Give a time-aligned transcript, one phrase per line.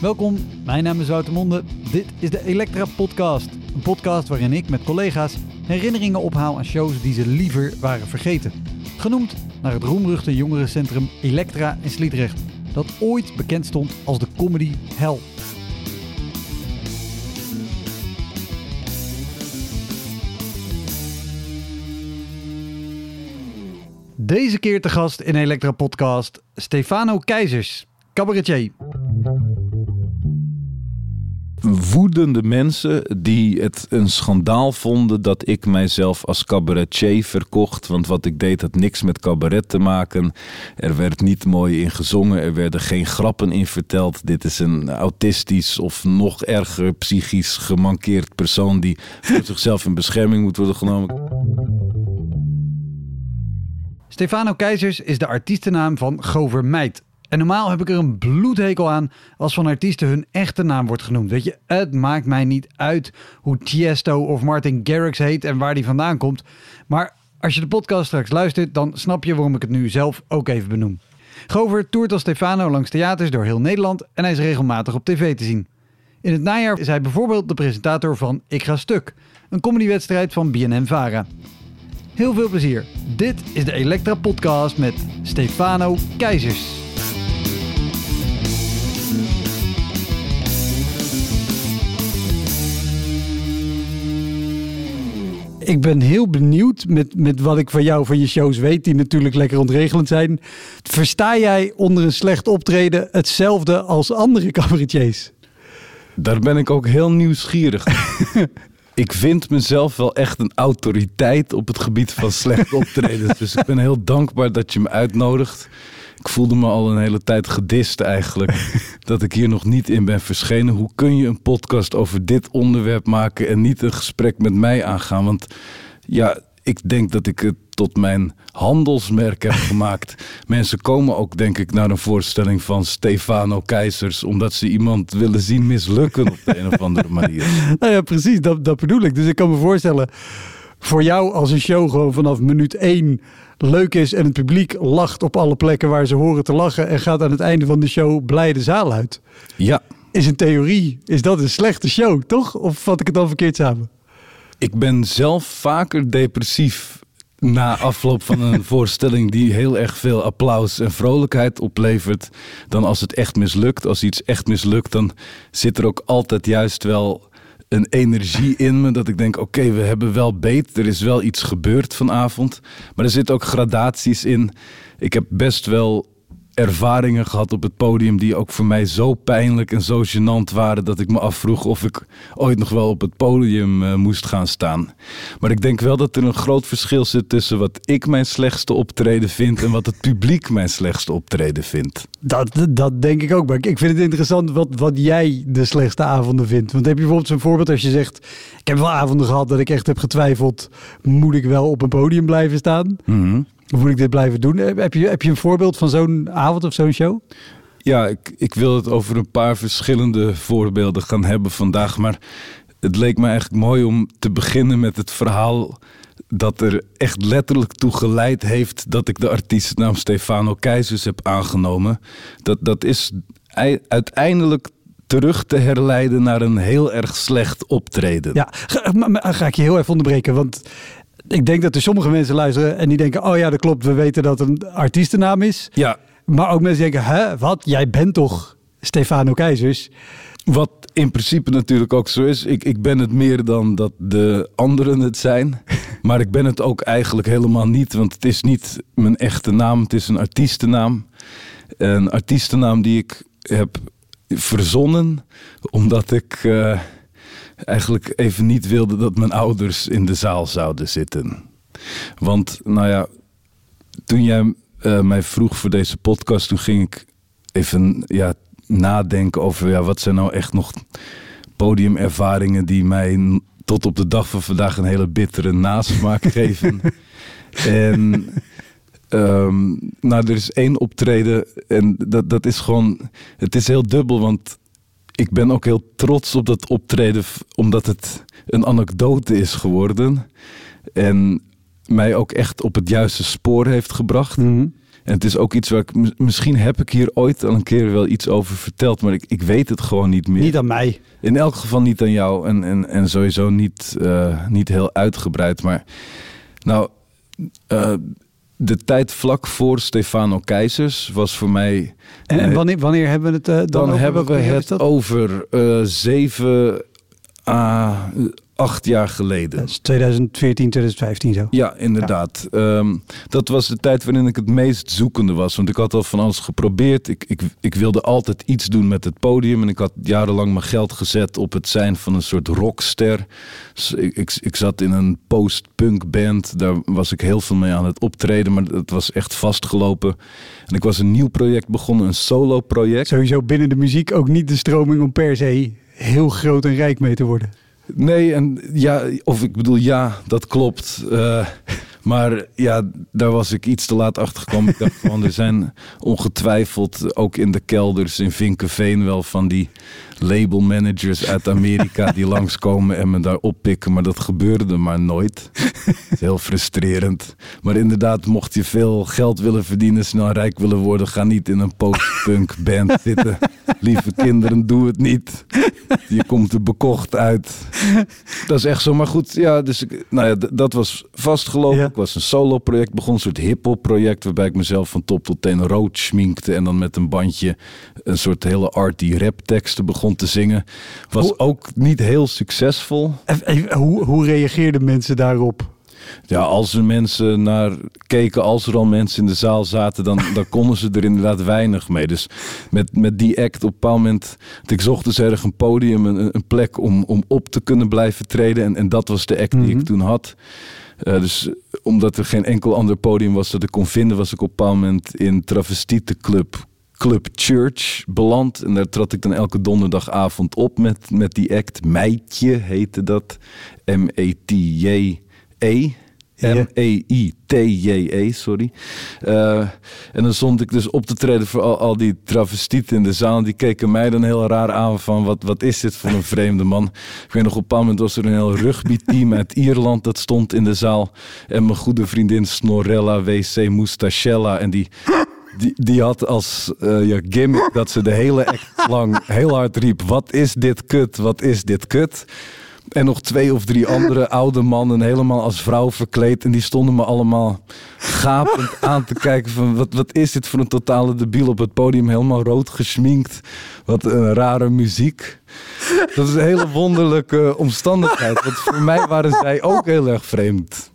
[0.00, 1.62] Welkom, mijn naam is Wouter Monde.
[1.92, 3.48] Dit is de Elektra Podcast.
[3.74, 5.36] Een podcast waarin ik met collega's
[5.66, 8.52] herinneringen ophaal aan shows die ze liever waren vergeten.
[8.96, 12.40] Genoemd naar het roemruchte jongerencentrum Elektra in Sliedrecht,
[12.72, 15.18] dat ooit bekend stond als de comedy hell.
[24.16, 28.70] Deze keer te gast in Elektra Podcast Stefano Keizers, cabaretier.
[31.76, 37.86] Woedende mensen die het een schandaal vonden dat ik mijzelf als cabaretier verkocht.
[37.86, 40.32] Want wat ik deed had niks met cabaret te maken.
[40.76, 44.26] Er werd niet mooi in gezongen, er werden geen grappen in verteld.
[44.26, 50.42] Dit is een autistisch of nog erger psychisch gemankeerd persoon die voor zichzelf in bescherming
[50.42, 51.16] moet worden genomen.
[54.08, 57.02] Stefano Keizers is de artiestennaam van Gover Meid.
[57.28, 61.02] En normaal heb ik er een bloedhekel aan als van artiesten hun echte naam wordt
[61.02, 61.30] genoemd.
[61.30, 65.74] Weet je, het maakt mij niet uit hoe Tiesto of Martin Garrix heet en waar
[65.74, 66.42] die vandaan komt.
[66.86, 70.22] Maar als je de podcast straks luistert, dan snap je waarom ik het nu zelf
[70.28, 70.98] ook even benoem.
[71.46, 75.36] Gover toert als Stefano langs theaters door heel Nederland en hij is regelmatig op tv
[75.36, 75.66] te zien.
[76.20, 79.14] In het najaar is hij bijvoorbeeld de presentator van Ik Ga Stuk,
[79.50, 81.26] een comedywedstrijd van BNN-Vara.
[82.14, 82.84] Heel veel plezier.
[83.16, 86.87] Dit is de Elektra Podcast met Stefano Keizers.
[95.68, 98.94] Ik ben heel benieuwd met, met wat ik van jou van je shows weet, die
[98.94, 100.40] natuurlijk lekker ontregelend zijn.
[100.82, 105.30] Versta jij onder een slecht optreden hetzelfde als andere cabaretiers?
[106.14, 107.84] Daar ben ik ook heel nieuwsgierig.
[108.94, 113.34] ik vind mezelf wel echt een autoriteit op het gebied van slecht optreden.
[113.38, 115.68] dus ik ben heel dankbaar dat je me uitnodigt.
[116.18, 118.72] Ik voelde me al een hele tijd gedist eigenlijk.
[118.98, 120.74] dat ik hier nog niet in ben verschenen.
[120.74, 124.84] Hoe kun je een podcast over dit onderwerp maken en niet een gesprek met mij
[124.84, 125.24] aangaan?
[125.24, 125.46] Want
[126.00, 130.24] ja, ik denk dat ik het tot mijn handelsmerk heb gemaakt.
[130.46, 135.40] Mensen komen ook, denk ik, naar een voorstelling van Stefano Keizers, omdat ze iemand willen
[135.40, 137.46] zien mislukken op de een of andere manier.
[137.78, 139.14] Nou ja, precies, dat, dat bedoel ik.
[139.14, 140.08] Dus ik kan me voorstellen,
[140.78, 143.20] voor jou als een show gewoon vanaf minuut één
[143.58, 147.00] leuk is en het publiek lacht op alle plekken waar ze horen te lachen en
[147.00, 149.20] gaat aan het einde van de show blij de zaal uit.
[149.56, 149.82] Ja.
[150.12, 152.54] Is een theorie, is dat een slechte show, toch?
[152.54, 153.90] Of vat ik het dan verkeerd samen?
[154.58, 156.98] Ik ben zelf vaker depressief
[157.38, 162.28] na afloop van een voorstelling die heel erg veel applaus en vrolijkheid oplevert,
[162.68, 163.86] dan als het echt mislukt.
[163.86, 165.12] Als iets echt mislukt, dan
[165.50, 167.27] zit er ook altijd juist wel
[167.68, 170.78] een energie in me dat ik denk: oké, we hebben wel beet.
[170.78, 172.60] Er is wel iets gebeurd vanavond.
[172.94, 174.50] Maar er zitten ook gradaties in.
[174.98, 176.06] Ik heb best wel
[176.58, 180.84] ervaringen gehad op het podium die ook voor mij zo pijnlijk en zo gênant waren
[180.84, 184.46] dat ik me afvroeg of ik ooit nog wel op het podium uh, moest gaan
[184.46, 184.92] staan.
[185.40, 188.72] Maar ik denk wel dat er een groot verschil zit tussen wat ik mijn slechtste
[188.72, 192.08] optreden vind en wat het publiek mijn slechtste optreden vindt.
[192.20, 193.48] Dat, dat denk ik ook.
[193.48, 196.72] Maar ik vind het interessant wat, wat jij de slechtste avonden vindt.
[196.72, 198.16] Want heb je bijvoorbeeld zo'n voorbeeld als je zegt:
[198.58, 200.70] Ik heb wel avonden gehad dat ik echt heb getwijfeld:
[201.02, 202.96] moet ik wel op een podium blijven staan?
[203.04, 203.46] Mm
[203.76, 204.56] moet ik dit blijven doen?
[204.56, 207.20] Heb je, heb je een voorbeeld van zo'n avond of zo'n show?
[207.78, 211.96] Ja, ik, ik wil het over een paar verschillende voorbeelden gaan hebben vandaag.
[211.98, 212.18] Maar
[212.80, 215.78] het leek me eigenlijk mooi om te beginnen met het verhaal
[216.28, 222.00] dat er echt letterlijk toe geleid heeft dat ik de artiestennaam Stefano Keizers heb aangenomen.
[222.42, 223.12] Dat, dat is
[223.88, 224.68] uiteindelijk
[225.06, 228.34] terug te herleiden naar een heel erg slecht optreden.
[228.34, 230.62] Ja, ga, ga ik je heel even onderbreken, want
[231.28, 233.92] ik denk dat er sommige mensen luisteren en die denken: oh ja, dat klopt, we
[233.92, 235.70] weten dat een artiestennaam is.
[235.72, 235.96] Ja.
[236.24, 237.62] Maar ook mensen denken: hè, wat?
[237.64, 239.90] Jij bent toch Stefano Keizers?
[240.44, 242.44] Wat in principe natuurlijk ook zo is.
[242.44, 245.62] Ik, ik ben het meer dan dat de anderen het zijn.
[246.02, 247.92] Maar ik ben het ook eigenlijk helemaal niet.
[247.92, 249.80] Want het is niet mijn echte naam.
[249.80, 251.06] Het is een artiestennaam.
[251.76, 253.78] Een artiestennaam die ik heb
[254.28, 255.24] verzonnen.
[255.70, 256.42] Omdat ik...
[256.42, 256.80] Uh,
[257.64, 261.42] eigenlijk even niet wilde dat mijn ouders in de zaal zouden zitten.
[262.18, 263.06] Want, nou ja,
[264.04, 267.04] toen jij uh, mij vroeg voor deze podcast, toen ging ik
[267.52, 268.34] even ja,
[268.66, 270.72] nadenken over ja, wat zijn nou echt nog
[271.56, 276.80] podiumervaringen die mij tot op de dag van vandaag een hele bittere nasmaak geven.
[277.66, 278.26] en
[279.08, 284.20] um, nou, er is één optreden en dat, dat is gewoon, het is heel dubbel,
[284.20, 284.57] want
[285.18, 287.22] ik ben ook heel trots op dat optreden,
[287.54, 290.30] omdat het een anekdote is geworden.
[290.92, 291.42] En
[291.86, 294.36] mij ook echt op het juiste spoor heeft gebracht.
[294.36, 294.66] Mhm.
[295.04, 296.18] En het is ook iets waar ik...
[296.18, 299.42] Misschien heb ik hier ooit al een keer wel iets over verteld, maar ik, ik
[299.42, 300.42] weet het gewoon niet meer.
[300.42, 301.00] Niet aan mij.
[301.20, 305.62] In elk geval niet aan jou en, en, en sowieso niet, eh, niet heel uitgebreid.
[305.62, 305.84] Maar
[306.64, 306.88] nou,
[307.66, 307.94] eh,
[308.60, 311.94] de tijd vlak voor Stefano Keizers was voor mij...
[312.26, 314.00] En, en Eh, wanneer, wanneer hebben we het eh, dan, dan over?
[314.00, 316.82] hebben we het over eh, zeven
[317.48, 317.94] à
[318.58, 319.58] acht jaar geleden.
[319.58, 321.46] Dat is 2014, 2015 zo.
[321.50, 322.46] Ja, inderdaad.
[322.50, 322.96] Ehm,
[323.28, 325.56] dat was de tijd waarin ik het meest zoekende was.
[325.56, 327.08] Want ik had al van alles geprobeerd.
[327.08, 329.62] Ik, ik, ik wilde altijd iets doen met het podium.
[329.62, 333.26] En ik had jarenlang mijn geld gezet op het zijn van een soort rockster.
[333.74, 336.58] Dus ik, ik, ik zat in een post-punk band.
[336.58, 338.52] Daar was ik heel veel mee aan het optreden.
[338.52, 340.16] Maar het was echt vastgelopen.
[340.66, 343.08] En ik was een nieuw project begonnen, een solo project.
[343.08, 347.00] Sowieso binnen de muziek ook niet de stroming om per se heel groot en rijk
[347.00, 347.66] mee te worden.
[347.94, 351.04] Nee, en ja, of ik bedoel, ja, dat klopt.
[351.10, 351.46] Eh,
[352.02, 352.82] maar ja,
[353.12, 354.72] daar was ik iets te laat achter gekomen.
[354.72, 359.68] Ik dacht van, er zijn ongetwijfeld ook in de kelders in Vinkenveen wel van die
[360.20, 363.92] label managers uit Amerika die langskomen en me daar oppikken.
[363.92, 365.50] Maar dat gebeurde maar nooit.
[366.18, 367.36] Heel frustrerend.
[367.60, 371.58] Maar inderdaad, mocht je veel geld willen verdienen, snel rijk willen worden, ga niet in
[371.58, 373.38] een post-punk band zitten.
[373.80, 375.44] Lieve kinderen, doe het niet.
[376.08, 377.56] Je komt er bekocht uit.
[378.46, 378.94] Dat is echt zo.
[378.94, 381.78] Maar goed, ja, dus ik, nou ja, dat was vastgelopen.
[381.78, 381.86] Ja.
[381.86, 385.24] Ik was een solo project, begon een soort hip-hop project waarbij ik mezelf van top
[385.24, 387.56] tot teen rood schminkte en dan met een bandje
[388.02, 390.64] een soort hele arty rap teksten begon te zingen.
[391.10, 393.12] Was Hoe- ook niet heel succesvol.
[393.24, 395.76] Even- hoe, hoe reageerden mensen daarop?
[396.26, 397.72] Ja, als er mensen naar
[398.06, 401.42] keken, als er al mensen in de zaal zaten, dan, dan konden ze er inderdaad
[401.44, 402.06] weinig mee.
[402.06, 402.26] Dus
[402.70, 406.28] met, met die act op een bepaald moment, ik zocht dus erg een podium, een,
[406.32, 408.64] een plek om, om op te kunnen blijven treden.
[408.64, 409.70] En, en dat was de act die Mhm.
[409.78, 410.34] ik toen had.
[410.98, 411.48] Eh, dus
[411.82, 414.54] omdat er geen enkel ander podium was dat ik kon vinden, was ik op een
[414.56, 416.66] bepaald moment in travestietenclub
[416.98, 418.62] Club Church beland.
[418.62, 421.84] En daar trad ik dan elke donderdagavond op met, met die act.
[421.84, 423.38] Meidje heette dat.
[423.84, 425.90] M-E-T-J-E.
[426.40, 428.70] M-E-I-T-J-E, sorry.
[429.20, 429.58] Eh,
[430.12, 433.12] en dan stond ik dus op te treden voor al, al die travestieten in de
[433.12, 433.42] zaal.
[433.42, 436.64] Die keken mij dan heel raar aan van wat, wat is dit voor een vreemde
[436.64, 436.84] man.
[437.24, 440.18] Ik weet nog, op een bepaald moment was er een heel rugbyteam uit Ierland dat
[440.18, 441.10] stond in de zaal.
[441.48, 443.68] En mijn goede vriendin Snorella W.C.
[443.68, 444.58] Moustachella.
[444.58, 444.88] En die,
[445.56, 449.76] die, die had als eh, ja, gimmick dat ze de hele act lang heel hard
[449.76, 450.02] riep.
[450.02, 452.24] Wat is dit kut, wat is dit kut.
[452.88, 456.44] En nog twee of drie andere oude mannen helemaal als vrouw verkleed.
[456.44, 457.60] En die stonden me allemaal
[457.98, 461.74] gapend aan te kijken van wat, wat is dit voor een totale debiel op het
[461.74, 462.08] podium.
[462.08, 463.40] Helemaal rood gesminkt.
[463.84, 465.40] Wat een rare muziek.
[466.14, 468.44] Dat is een hele wonderlijke omstandigheid.
[468.44, 470.90] Want voor mij waren zij ook heel erg vreemd.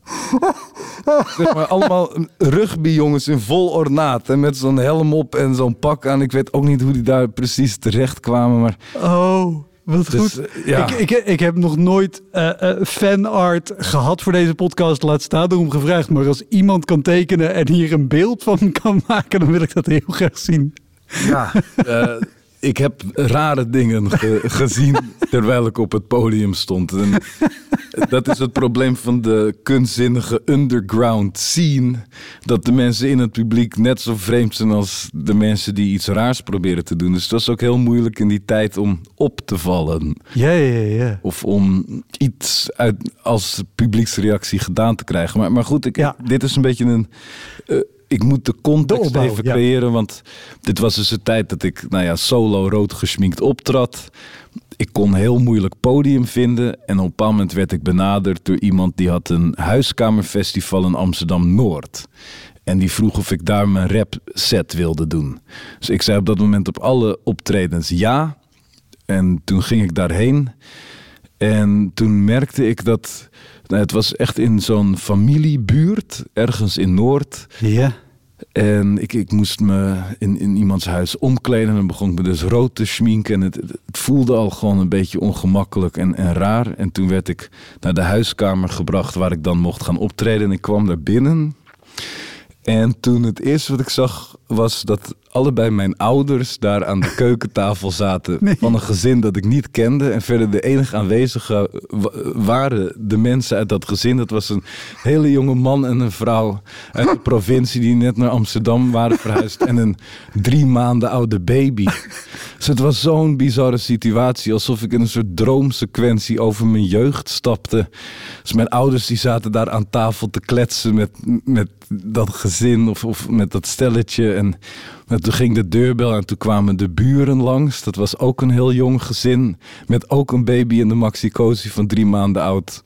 [1.38, 4.30] Zeg maar, allemaal rugbyjongens in vol ornaat.
[4.30, 6.22] En met zo'n helm op en zo'n pak aan.
[6.22, 8.62] Ik weet ook niet hoe die daar precies terecht kwamen.
[8.62, 10.47] Maar Oh, wat Dus, goed.
[10.47, 10.88] eh, ja.
[10.88, 15.03] ik, ik, ik heb nog nooit eh eh, fanart gehad voor deze podcast.
[15.03, 16.09] Laat staan erom gevraagd.
[16.09, 19.74] Maar als iemand kan tekenen en hier een beeld van kan maken, dan wil ik
[19.74, 20.74] dat heel graag zien.
[21.25, 22.15] Ja, eh,
[22.63, 24.98] ik heb rare dingen ge- gezien
[25.30, 26.92] terwijl ik op het podium stond.
[26.92, 27.10] En
[28.10, 31.94] dat is het probleem van de kunstzinnige underground scene.
[32.39, 36.07] Dat de mensen in het publiek net zo vreemd zijn als de mensen die iets
[36.07, 37.11] raars proberen te doen.
[37.14, 40.16] Dus het was ook heel moeilijk in die tijd om op te vallen.
[40.33, 41.19] Ja, ja, ja.
[41.21, 41.85] Of om
[42.18, 45.40] iets uit, als publieksreactie gedaan te krijgen.
[45.40, 46.16] Maar, maar goed, ik, Ja.
[46.26, 47.07] dit is een beetje een.
[48.07, 49.52] Ik moet de context De opbouw, even ja.
[49.52, 49.92] creëren.
[49.92, 50.22] Want
[50.62, 54.10] dit was dus de tijd dat ik nou ja, solo rood gesminkt optrad.
[54.76, 56.86] Ik kon heel moeilijk podium vinden.
[56.86, 60.95] En op een bepaald moment werd ik benaderd door iemand die had een huiskamerfestival in
[60.95, 62.07] Amsterdam Noord.
[62.64, 65.40] En die vroeg of ik daar mijn rap set wilde doen.
[65.80, 68.38] Dus ik zei op dat moment op alle optredens ja.
[69.06, 70.50] En toen ging ik daarheen.
[71.38, 73.30] En toen merkte ik dat.
[73.68, 77.48] Nou, het was echt in zo'n familiebuurt, ergens in Noord.
[77.60, 77.94] Ja.
[78.52, 81.70] En ik, ik moest me in, in iemands huis omkleden.
[81.70, 83.34] En dan begon ik me dus rood te schminken.
[83.34, 86.74] En het, het voelde al gewoon een beetje ongemakkelijk en, en raar.
[86.74, 90.48] En toen werd ik naar de huiskamer gebracht waar ik dan mocht gaan optreden.
[90.48, 91.56] En ik kwam daar binnen.
[92.64, 97.13] En toen het eerste wat ik zag was dat allebei mijn ouders daar aan de
[97.23, 98.56] keukentafel zaten Nee.
[98.59, 100.09] van een gezin dat ik niet kende.
[100.09, 104.18] En verder de enige aanwezige wa- waren de mensen uit dat gezin.
[104.18, 104.63] Dat was een
[105.02, 106.61] hele jonge man en een vrouw
[106.92, 109.61] uit de provincie die net naar Amsterdam waren verhuisd.
[109.61, 109.95] En een
[110.42, 111.85] drie maanden oude baby.
[112.57, 114.54] Dus het was zo'n bizarre situatie.
[114.54, 117.90] Alsof ik in een soort droomsequentie over mijn jeugd stapte.
[118.42, 121.09] Dus mijn ouders die zaten daar aan tafel te kletsen met,
[121.44, 121.69] met
[122.04, 124.33] dat gezin of, of met dat stelletje.
[124.33, 124.54] En
[125.07, 127.83] en toen ging de deurbel en toen kwamen de buren langs.
[127.83, 129.57] Dat was ook een heel jong gezin.
[129.88, 132.83] Met ook een baby in de maxicosi van drie maanden oud.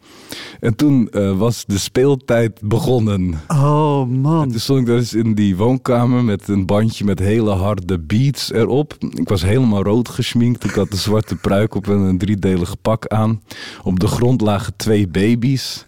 [0.59, 3.41] En toen eh, was de speeltijd begonnen.
[3.47, 4.49] Oh man.
[4.49, 8.95] Toen stond ik dus in die woonkamer met een bandje met hele harde beats erop.
[8.99, 10.63] Ik was helemaal rood geschminkt.
[10.63, 13.41] Ik had een zwarte pruik op en een driedelig pak aan.
[13.83, 15.85] Op de grond lagen twee baby's.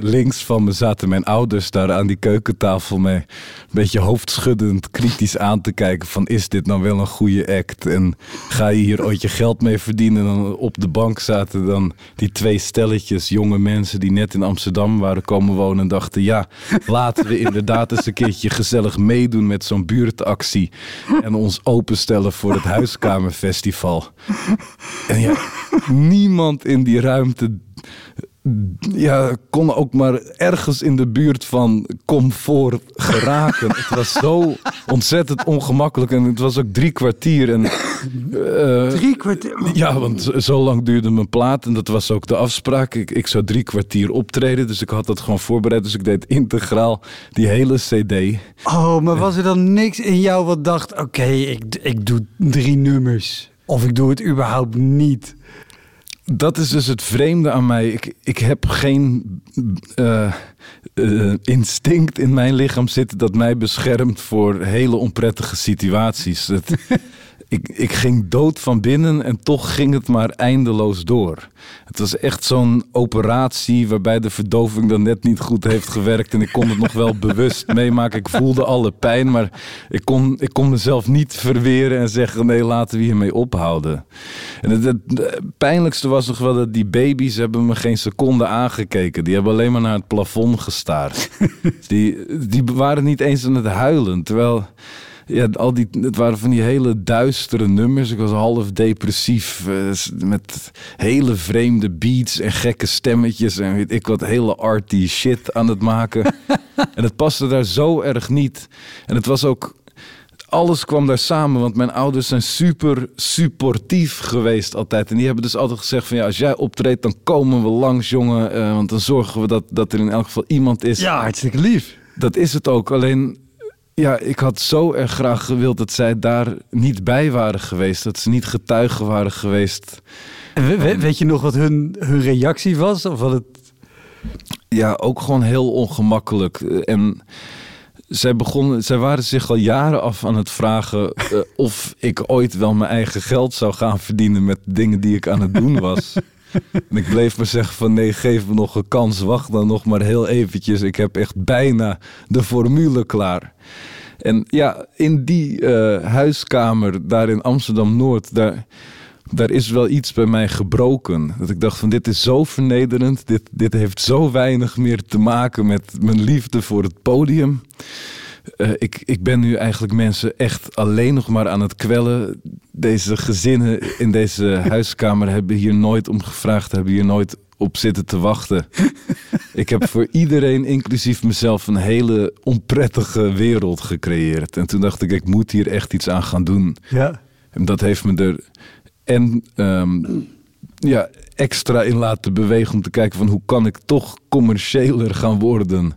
[0.00, 3.14] Links van me zaten mijn ouders daar aan die keukentafel mee.
[3.14, 3.24] Een
[3.70, 7.86] beetje hoofdschuddend, kritisch aan te kijken van is dit nou wel een goede act?
[7.86, 8.14] En
[8.48, 10.26] ga je hier ooit je geld mee verdienen?
[10.26, 14.42] En dan op de bank zaten dan die twee stelletjes jonge mensen die net in
[14.42, 16.48] Amsterdam waren komen wonen en dachten ja,
[16.86, 20.70] laten we inderdaad eens een keertje gezellig meedoen met zo'n buurtactie
[21.22, 24.06] en ons openstellen voor het huiskamerfestival.
[25.08, 25.34] En ja,
[25.90, 27.58] niemand in die ruimte
[28.94, 33.68] ja, kon ook maar ergens in de buurt van comfort geraken.
[33.68, 34.54] het was zo
[34.86, 37.52] ontzettend ongemakkelijk en het was ook drie kwartier.
[37.52, 39.70] En, eh, Drie kwartier.
[39.74, 42.94] ja, want zo- lang duurde mijn plaat en dat was ook de afspraak.
[42.94, 45.82] Ik, ik zou drie kwartier optreden, dus ik had dat gewoon voorbereid.
[45.82, 48.38] Dus ik deed integraal die hele cd.
[48.64, 52.76] Oh, maar was er dan niks in jou wat dacht: oké, ik, ik doe drie
[52.76, 53.50] nummers.
[53.66, 55.34] Of ik doe het überhaupt niet.
[56.24, 57.88] Dat is dus het vreemde aan mij.
[57.88, 59.24] Ik, ik heb geen
[59.94, 60.32] eh,
[60.94, 66.46] eh, instinct in mijn lichaam zitten dat mij beschermt voor hele onprettige situaties.
[66.46, 66.74] Het,
[67.52, 71.48] ik, ik ging dood van binnen en toch ging het maar eindeloos door.
[71.84, 76.34] Het was echt zo'n operatie waarbij de verdoving dan net niet goed heeft gewerkt.
[76.34, 78.18] En ik kon het nog wel bewust meemaken.
[78.18, 82.64] Ik voelde alle pijn, maar ik kon, ik kon mezelf niet verweren en zeggen: nee,
[82.64, 84.04] laten we hiermee ophouden.
[84.60, 88.46] En het, het, het pijnlijkste was nog wel dat die baby's hebben me geen seconde
[88.46, 89.24] aangekeken.
[89.24, 91.30] Die hebben alleen maar naar het plafond gestaard.
[91.88, 92.16] die,
[92.48, 94.22] die waren niet eens aan het huilen.
[94.22, 94.66] Terwijl
[95.34, 98.10] ja, al die, het waren van die hele duistere nummers.
[98.10, 99.66] Ik was half depressief.
[99.68, 99.90] eh,
[100.24, 103.58] met hele vreemde beats en gekke stemmetjes.
[103.58, 106.24] En weet ik wat, hele arty shit aan het maken.
[106.94, 108.68] en het paste daar zo erg niet.
[109.06, 109.80] En het was ook.
[110.48, 115.10] Alles kwam daar samen, want mijn ouders zijn super supportief geweest altijd.
[115.10, 118.10] En die hebben dus altijd gezegd van ja, als jij optreedt, dan komen we langs,
[118.10, 118.52] jongen.
[118.52, 121.58] eh, want dan zorgen we dat, dat er in elk geval iemand is Ja, hartstikke
[121.58, 121.96] lief.
[122.14, 122.90] dat is het ook.
[122.90, 123.38] Alleen,
[123.94, 128.04] ja, ik had zo erg graag gewild dat zij daar niet bij waren geweest.
[128.04, 130.02] Dat ze niet getuigen waren geweest.
[130.54, 133.06] En we- we- weet je nog wat hun, hun reactie was?
[133.06, 133.44] Of wat het...
[134.68, 136.60] Ja, ook gewoon heel ongemakkelijk.
[136.60, 137.20] Eh, En
[138.08, 142.56] zij, begonnen, zij waren zich al jaren af aan het vragen eh, of ik ooit
[142.56, 146.12] wel mijn eigen geld zou gaan verdienen met dingen die ik aan het doen was.
[146.90, 149.20] Ik bleef maar zeggen van nee, geef me nog een kans.
[149.20, 150.80] Wacht dan nog maar heel eventjes.
[150.80, 153.52] Ik heb echt bijna de formule klaar.
[154.18, 158.66] En ja, in die eh, huiskamer daar in Amsterdam-Noord, daar,
[159.30, 161.34] daar is wel iets bij mij gebroken.
[161.38, 163.26] Dat ik dacht van dit is zo vernederend.
[163.26, 167.60] Dit, dit heeft zo weinig meer te maken met mijn liefde voor het podium.
[168.56, 172.40] Eh, ik, ik ben nu eigenlijk mensen echt alleen nog maar aan het kwellen.
[172.72, 178.04] Deze gezinnen in deze huiskamer hebben hier nooit om gevraagd, hebben hier nooit op zitten
[178.04, 178.66] te wachten.
[179.54, 184.56] ik heb voor iedereen, inclusief mezelf, een hele onprettige wereld gecreëerd.
[184.56, 186.76] En toen dacht ik, ik moet hier echt iets aan gaan doen.
[186.88, 187.20] Ja.
[187.50, 188.44] En dat heeft me er
[189.04, 190.00] en ehm,
[190.74, 195.38] ja, extra in laten bewegen om te kijken van hoe kan ik toch commerciëler gaan
[195.38, 195.92] worden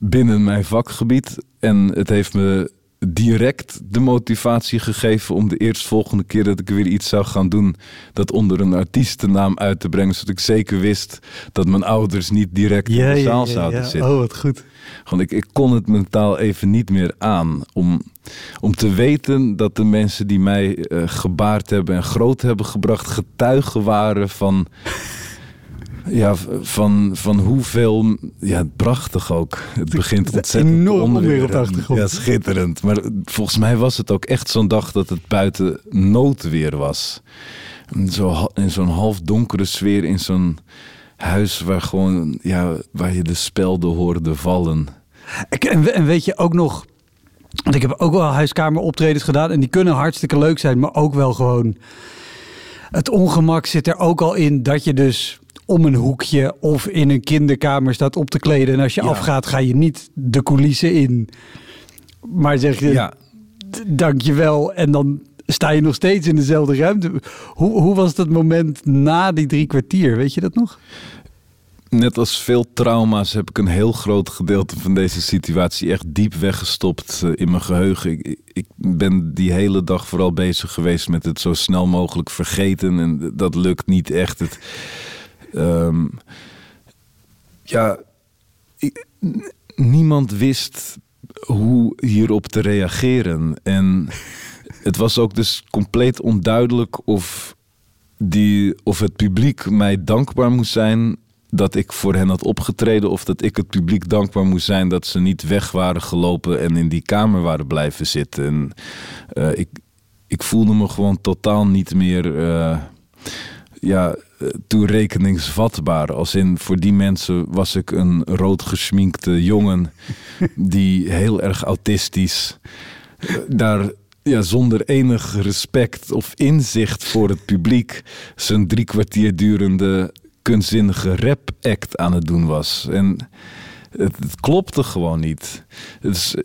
[0.00, 1.36] binnen mijn vakgebied.
[1.62, 2.70] En het heeft me
[3.08, 7.74] direct de motivatie gegeven om de eerstvolgende keer dat ik weer iets zou gaan doen,
[8.12, 11.18] dat onder een artiestennaam uit te brengen, zodat ik zeker wist
[11.52, 14.10] dat mijn ouders niet direct in de zaal zouden zitten.
[14.10, 14.64] Oh, wat goed.
[15.04, 17.62] Gewoon, ik, ik kon het mentaal even niet meer aan.
[17.72, 18.02] Om,
[18.60, 23.06] om te weten dat de mensen die mij eh, gebaard hebben en groot hebben gebracht,
[23.06, 24.66] getuigen waren van.
[26.08, 28.16] Ja, van, van hoeveel.
[28.40, 29.58] Ja, prachtig ook.
[29.74, 31.60] Het begint ontzettend enorm onweer.
[31.88, 31.96] op.
[31.96, 32.82] Ja, schitterend.
[32.82, 37.22] Maar volgens mij was het ook echt zo'n dag dat het buiten noodweer was.
[38.10, 40.58] Zo, in zo'n half donkere sfeer, in zo'n
[41.16, 44.86] huis waar gewoon, ja, waar je de spelden hoorde vallen.
[45.48, 46.84] En weet je ook nog
[47.64, 51.14] Want ik heb ook wel huiskameroptredens gedaan en die kunnen hartstikke leuk zijn, maar ook
[51.14, 51.76] wel gewoon...
[52.90, 57.10] Het ongemak zit er ook al in dat je dus om een hoekje of in
[57.10, 58.74] een kinderkamer staat op te kleden.
[58.74, 59.08] En als je Ja.
[59.08, 61.28] afgaat, ga je niet de coulissen in.
[62.34, 63.12] Maar zeg je, Ja,
[63.86, 64.72] dank je wel.
[64.72, 67.10] En dan sta je nog steeds in dezelfde ruimte.
[67.48, 70.16] Hoe, hoe was dat moment na die drie kwartier?
[70.16, 70.78] Weet je dat nog?
[71.92, 76.34] net als veel trauma's heb ik een heel groot gedeelte van deze situatie echt diep
[76.34, 78.10] weggestopt eh, in mijn geheugen.
[78.10, 82.98] Ik, ik ben die hele dag vooral bezig geweest met het zo snel mogelijk vergeten.
[82.98, 84.38] En dat lukt niet echt.
[84.38, 84.58] Het,
[85.52, 86.06] ehm,
[87.62, 87.98] ja,
[89.74, 90.98] niemand wist
[91.46, 93.60] hoe hierop te reageren.
[93.62, 94.08] En
[94.82, 97.56] het was ook dus compleet onduidelijk of,
[98.18, 101.16] die, of het publiek mij dankbaar moest zijn
[101.48, 103.10] dat ik voor hen had opgetreden.
[103.10, 106.76] Of dat ik het publiek dankbaar moest zijn dat ze niet weg waren gelopen en
[106.76, 108.44] in die kamer waren blijven zitten.
[108.44, 108.72] En
[109.28, 109.68] eh, ik,
[110.26, 112.38] ik voelde me gewoon totaal niet meer.
[112.38, 112.78] eh,
[113.80, 114.16] ja,
[114.66, 116.12] toerekeningsvatbaar.
[116.12, 119.92] Als in, voor die mensen was ik een rood geschminkte jongen
[120.56, 122.58] die heel erg autistisch
[123.18, 123.90] eh, daar
[124.22, 128.02] ja, zonder enig respect of inzicht voor het publiek
[128.36, 132.88] zijn drie kwartier durende kunstzinnige rap-act aan het doen was.
[132.90, 133.28] En
[133.90, 135.64] het, het klopte gewoon niet.
[136.00, 136.44] Het is, eh,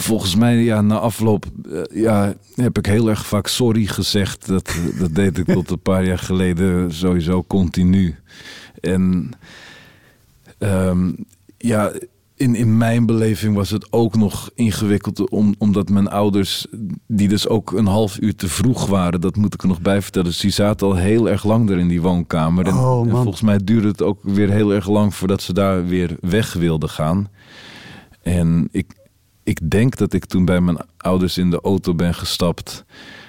[0.00, 4.46] volgens mij, ja, na afloop eh, ja, heb ik heel erg vaak sorry gezegd.
[4.46, 8.16] Dat, dat deed ik tot een paar jaar geleden sowieso continu.
[8.80, 9.30] En
[10.58, 11.12] ehm,
[11.58, 11.92] ja,
[12.34, 16.66] in, in mijn beleving was het ook nog ingewikkeld, om, omdat mijn ouders,
[17.06, 20.02] die dus ook een half uur te vroeg waren, dat moet ik er nog bij
[20.02, 20.28] vertellen.
[20.28, 22.66] Dus die zaten al heel erg lang daar in die woonkamer.
[22.66, 25.86] En, Oh, en volgens mij duurde het ook weer heel erg lang voordat ze daar
[25.86, 27.28] weer weg wilden gaan.
[28.22, 28.86] En ik,
[29.48, 32.84] ik denk dat ik toen bij mijn ouders in de auto ben gestapt.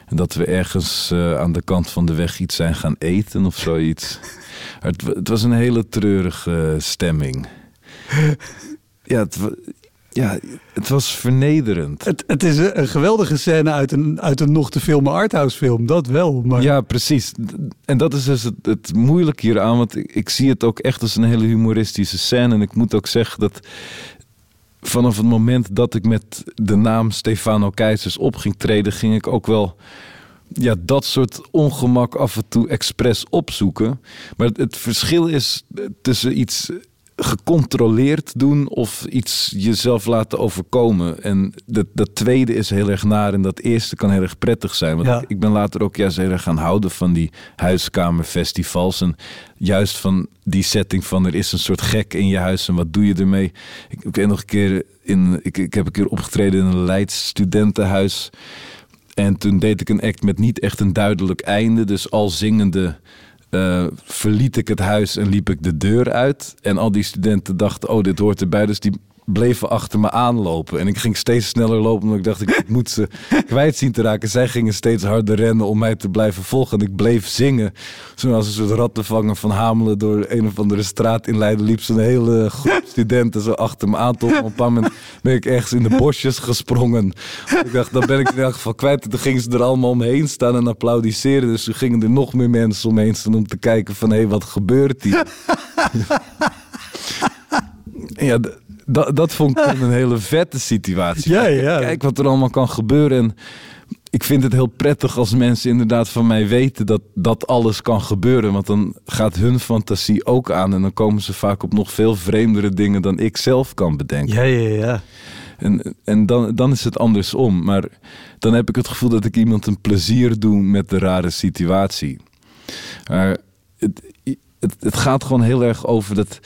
[0.06, 3.46] En dat we ergens eh, aan de kant van de weg iets zijn gaan eten
[3.46, 4.20] of zoiets.
[4.80, 7.48] Het, het was een hele treurige stemming.
[9.04, 9.38] Ja, het,
[10.10, 10.40] ja,
[10.74, 12.06] het was vernederend.
[12.06, 15.58] Het, het is een, een geweldige scène uit een, uit een nog te filmen arthouse
[15.58, 15.86] film.
[15.86, 16.42] Dat wel.
[16.46, 17.32] Maar Ja, precies.
[17.86, 19.78] En dat is dus het, het moeilijke hieraan.
[19.78, 22.54] Want ik, ik zie het ook echt als een hele humoristische scène.
[22.54, 23.60] En ik moet ook zeggen dat
[24.82, 29.28] vanaf het moment dat ik met de naam Stefano Keizers op ging treden, ging ik
[29.28, 29.76] ook wel
[30.54, 34.02] ja, dat soort ongemak af en toe expres opzoeken.
[34.38, 35.64] Maar het, verschil is
[36.02, 36.70] tussen iets
[37.24, 41.24] gecontroleerd doen of iets jezelf laten overkomen.
[41.24, 44.76] En dat, dat tweede is heel erg naar en dat eerste kan heel erg prettig
[44.76, 44.96] zijn.
[44.96, 45.22] Want Ja.
[45.22, 49.02] ik, ik ben later ook juist heel erg gaan houden van die huiskamerfestivals.
[49.02, 49.16] En
[49.58, 52.94] juist van die setting van er is een soort gek in je huis en wat
[52.94, 53.52] doe je ermee.
[53.90, 57.28] Ik, ik nog een keer in, ik, ik heb een keer opgetreden in een Leids
[57.28, 58.30] studentenhuis.
[59.14, 61.84] En toen deed ik een act met niet echt een duidelijk einde.
[61.84, 63.00] Dus al zingende
[63.50, 66.56] eh, verliet ik het huis en liep ik de deur uit.
[66.62, 68.66] En al die studenten dachten, oh, dit hoort erbij.
[68.66, 68.94] Dus die
[69.34, 70.80] bleven achter me aanlopen.
[70.80, 73.08] En ik ging steeds sneller lopen, omdat ik dacht, ik moet ze
[73.48, 74.30] kwijt zien te raken.
[74.30, 76.80] Zij gingen steeds harder rennen om mij te blijven volgen.
[76.80, 77.74] En ik bleef zingen.
[78.16, 82.00] Zoals een soort rattenvanger van Hamelen door een of andere straat in Leiden liep zo'n
[82.00, 84.18] hele groep studenten zo achter me aan.
[84.18, 87.14] Tot op een bepaald moment ben ik ergens in de bosjes gesprongen.
[87.66, 89.04] Ik dacht, dan ben ik in elk geval kwijt.
[89.04, 91.50] En toen gingen ze er allemaal omheen staan en applaudisseren.
[91.50, 94.28] Dus toen gingen er nog meer mensen omheen staan om te kijken van, hé, hey,
[94.28, 95.28] wat gebeurt hier?
[98.30, 98.40] ja,
[98.90, 101.32] dat, dat vond ik een hele vette situatie.
[101.32, 101.80] Ja, ja.
[101.80, 103.18] Kijk wat er allemaal kan gebeuren.
[103.18, 103.36] En
[104.10, 108.02] ik vind het heel prettig als mensen inderdaad van mij weten dat dat alles kan
[108.02, 108.54] gebeuren.
[108.54, 110.74] Want dan gaat hun fantasie ook aan.
[110.74, 114.36] En dan komen ze vaak op nog veel vreemdere dingen dan ik zelf kan bedenken.
[114.36, 114.76] ja, ja.
[114.76, 115.02] ja.
[115.58, 117.64] En, en dan, dan is het andersom.
[117.64, 117.84] Maar
[118.40, 122.18] dan heb ik het gevoel dat ik iemand een plezier doe met de rare situatie.
[123.10, 123.38] Maar
[123.78, 124.02] het,
[124.60, 126.40] het, het gaat gewoon heel erg over dat.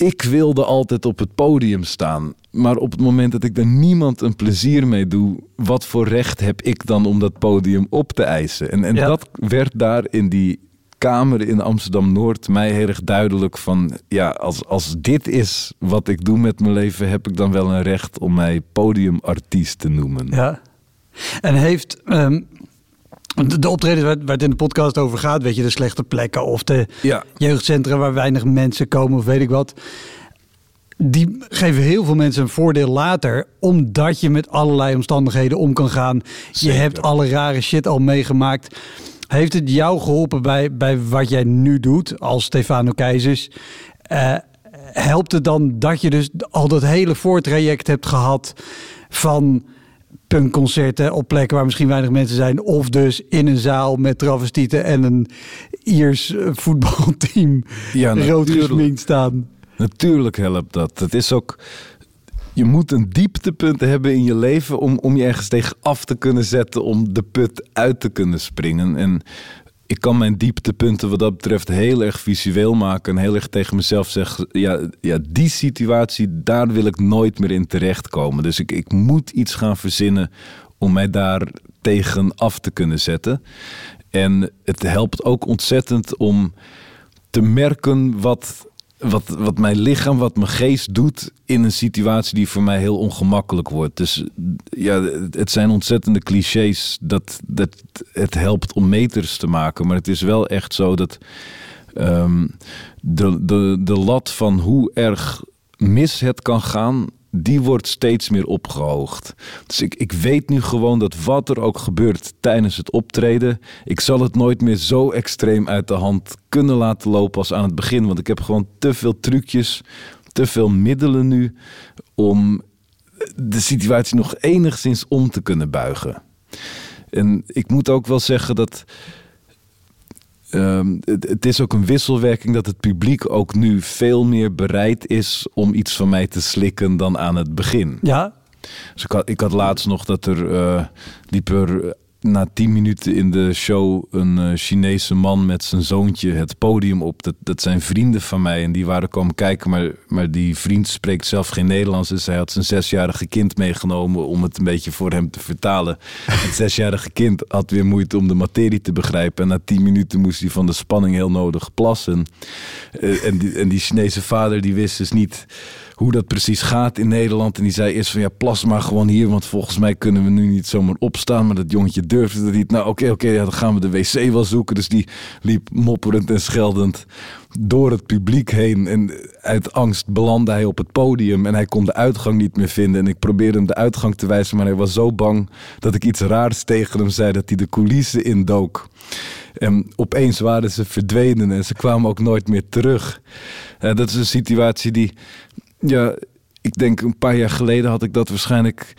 [0.00, 2.32] Ik wilde altijd op het podium staan.
[2.50, 6.40] Maar op het moment dat ik er niemand een plezier mee doe, wat voor recht
[6.40, 8.70] heb ik dan om dat podium op te eisen?
[8.70, 9.06] En, en Ja.
[9.06, 10.58] dat werd daar in die
[10.98, 16.08] kamer in Amsterdam Noord mij heel erg duidelijk van: ja, als, als dit is wat
[16.08, 19.88] ik doe met mijn leven, heb ik dan wel een recht om mij podiumartiest te
[19.88, 20.26] noemen.
[20.30, 20.60] Ja.
[21.40, 22.40] En heeft ehm,
[23.34, 26.02] de, de optredens waar, waar het in de podcast over gaat, weet je, de slechte
[26.02, 27.24] plekken of de Ja.
[27.36, 29.74] jeugdcentra waar weinig mensen komen of weet ik wat.
[30.96, 35.88] Die geven heel veel mensen een voordeel later, omdat je met allerlei omstandigheden om kan
[35.90, 36.20] gaan.
[36.50, 36.74] Zeker.
[36.76, 38.76] Je hebt alle rare shit al meegemaakt.
[39.26, 43.50] Heeft het jou geholpen bij, bij wat jij nu doet als Stefano Keizers?
[44.02, 44.34] Eh,
[44.92, 48.52] helpt het dan dat je dus al dat hele voortraject hebt gehad
[49.08, 49.64] van
[50.38, 52.62] punkconcerten op plekken waar misschien weinig mensen zijn.
[52.62, 55.26] Of dus in een zaal met travestieten en een
[55.82, 57.62] Iers eh, voetbalteam
[57.92, 59.48] Ja, rood gesminkt staan.
[59.76, 60.98] Natuurlijk helpt dat.
[60.98, 61.58] Het is ook.
[62.52, 66.14] Je moet een dieptepunt hebben in je leven om, om je ergens tegen af te
[66.16, 68.96] kunnen zetten, om de put uit te kunnen springen.
[68.96, 69.22] En
[69.90, 73.76] ik kan mijn dieptepunten wat dat betreft heel erg visueel maken en heel erg tegen
[73.76, 78.42] mezelf zeggen: ja, ja die situatie, daar wil ik nooit meer in terechtkomen.
[78.42, 80.30] Dus ik, ik moet iets gaan verzinnen
[80.78, 81.48] om mij daar
[81.80, 83.42] tegen af te kunnen zetten.
[84.10, 86.54] En het helpt ook ontzettend om
[87.30, 88.66] te merken wat,
[89.00, 92.98] wat, wat mijn lichaam, wat mijn geest doet in een situatie die voor mij heel
[92.98, 93.96] ongemakkelijk wordt.
[93.96, 94.24] Dus
[94.64, 97.82] ja, het zijn ontzettende clichés dat, dat
[98.12, 99.86] het helpt om meters te maken.
[99.86, 101.18] Maar het is wel echt zo dat
[101.94, 102.46] ehm,
[103.00, 105.42] de, de, de lat van hoe erg
[105.76, 109.34] mis het kan gaan, die wordt steeds meer opgehoogd.
[109.66, 114.00] Dus ik, ik weet nu gewoon dat wat er ook gebeurt tijdens het optreden, ik
[114.00, 117.74] zal het nooit meer zo extreem uit de hand kunnen laten lopen als aan het
[117.74, 118.06] begin.
[118.06, 119.80] Want ik heb gewoon te veel trucjes,
[120.32, 121.54] te veel middelen nu
[122.14, 122.62] om
[123.36, 126.22] de situatie nog enigszins om te kunnen buigen.
[127.10, 128.84] En ik moet ook wel zeggen dat.
[130.50, 135.06] Ehm, het, het is ook een wisselwerking dat het publiek ook nu veel meer bereid
[135.06, 137.98] is om iets van mij te slikken dan aan het begin.
[138.02, 138.32] Ja,
[138.94, 140.84] Dus ik had, ik had laatst nog dat er eh,
[141.28, 146.32] liep er na tien minuten in de show een eh, Chinese man met zijn zoontje
[146.32, 147.22] het podium op.
[147.22, 150.88] Dat, dat zijn vrienden van mij en die waren komen kijken, maar, maar die vriend
[150.88, 152.08] spreekt zelf geen Nederlands.
[152.08, 155.98] Dus hij had zijn zesjarige kind meegenomen om het een beetje voor hem te vertalen.
[156.26, 159.44] Het zesjarige kind had weer moeite om de materie te begrijpen.
[159.44, 162.26] En na tien minuten moest hij van de spanning heel nodig plassen.
[163.00, 165.46] Eh, en, die, en die Chinese vader die wist dus niet
[166.00, 167.56] hoe dat precies gaat in Nederland.
[167.56, 170.30] En die zei eerst van ja, plas maar gewoon hier, want volgens mij kunnen we
[170.30, 171.46] nu niet zomaar opstaan.
[171.46, 172.70] Maar dat jongetje durfde het niet.
[172.70, 174.74] Nou oké, oké, dan gaan we de wc wel zoeken.
[174.74, 175.08] Dus die
[175.42, 177.06] liep mopperend en scheldend
[177.58, 178.86] door het publiek heen.
[178.86, 179.10] En
[179.40, 183.00] uit angst belandde hij op het podium en hij kon de uitgang niet meer vinden.
[183.00, 186.04] En ik probeerde hem de uitgang te wijzen, maar hij was zo bang dat ik
[186.04, 188.88] iets raars tegen hem zei dat hij de coulissen indook.
[189.54, 193.20] En opeens waren ze verdwenen en ze kwamen ook nooit meer terug.
[193.78, 195.12] Eh, dat is een situatie die,
[195.80, 196.14] ja,
[196.60, 198.94] ik denk een paar jaar geleden had ik dat waarschijnlijk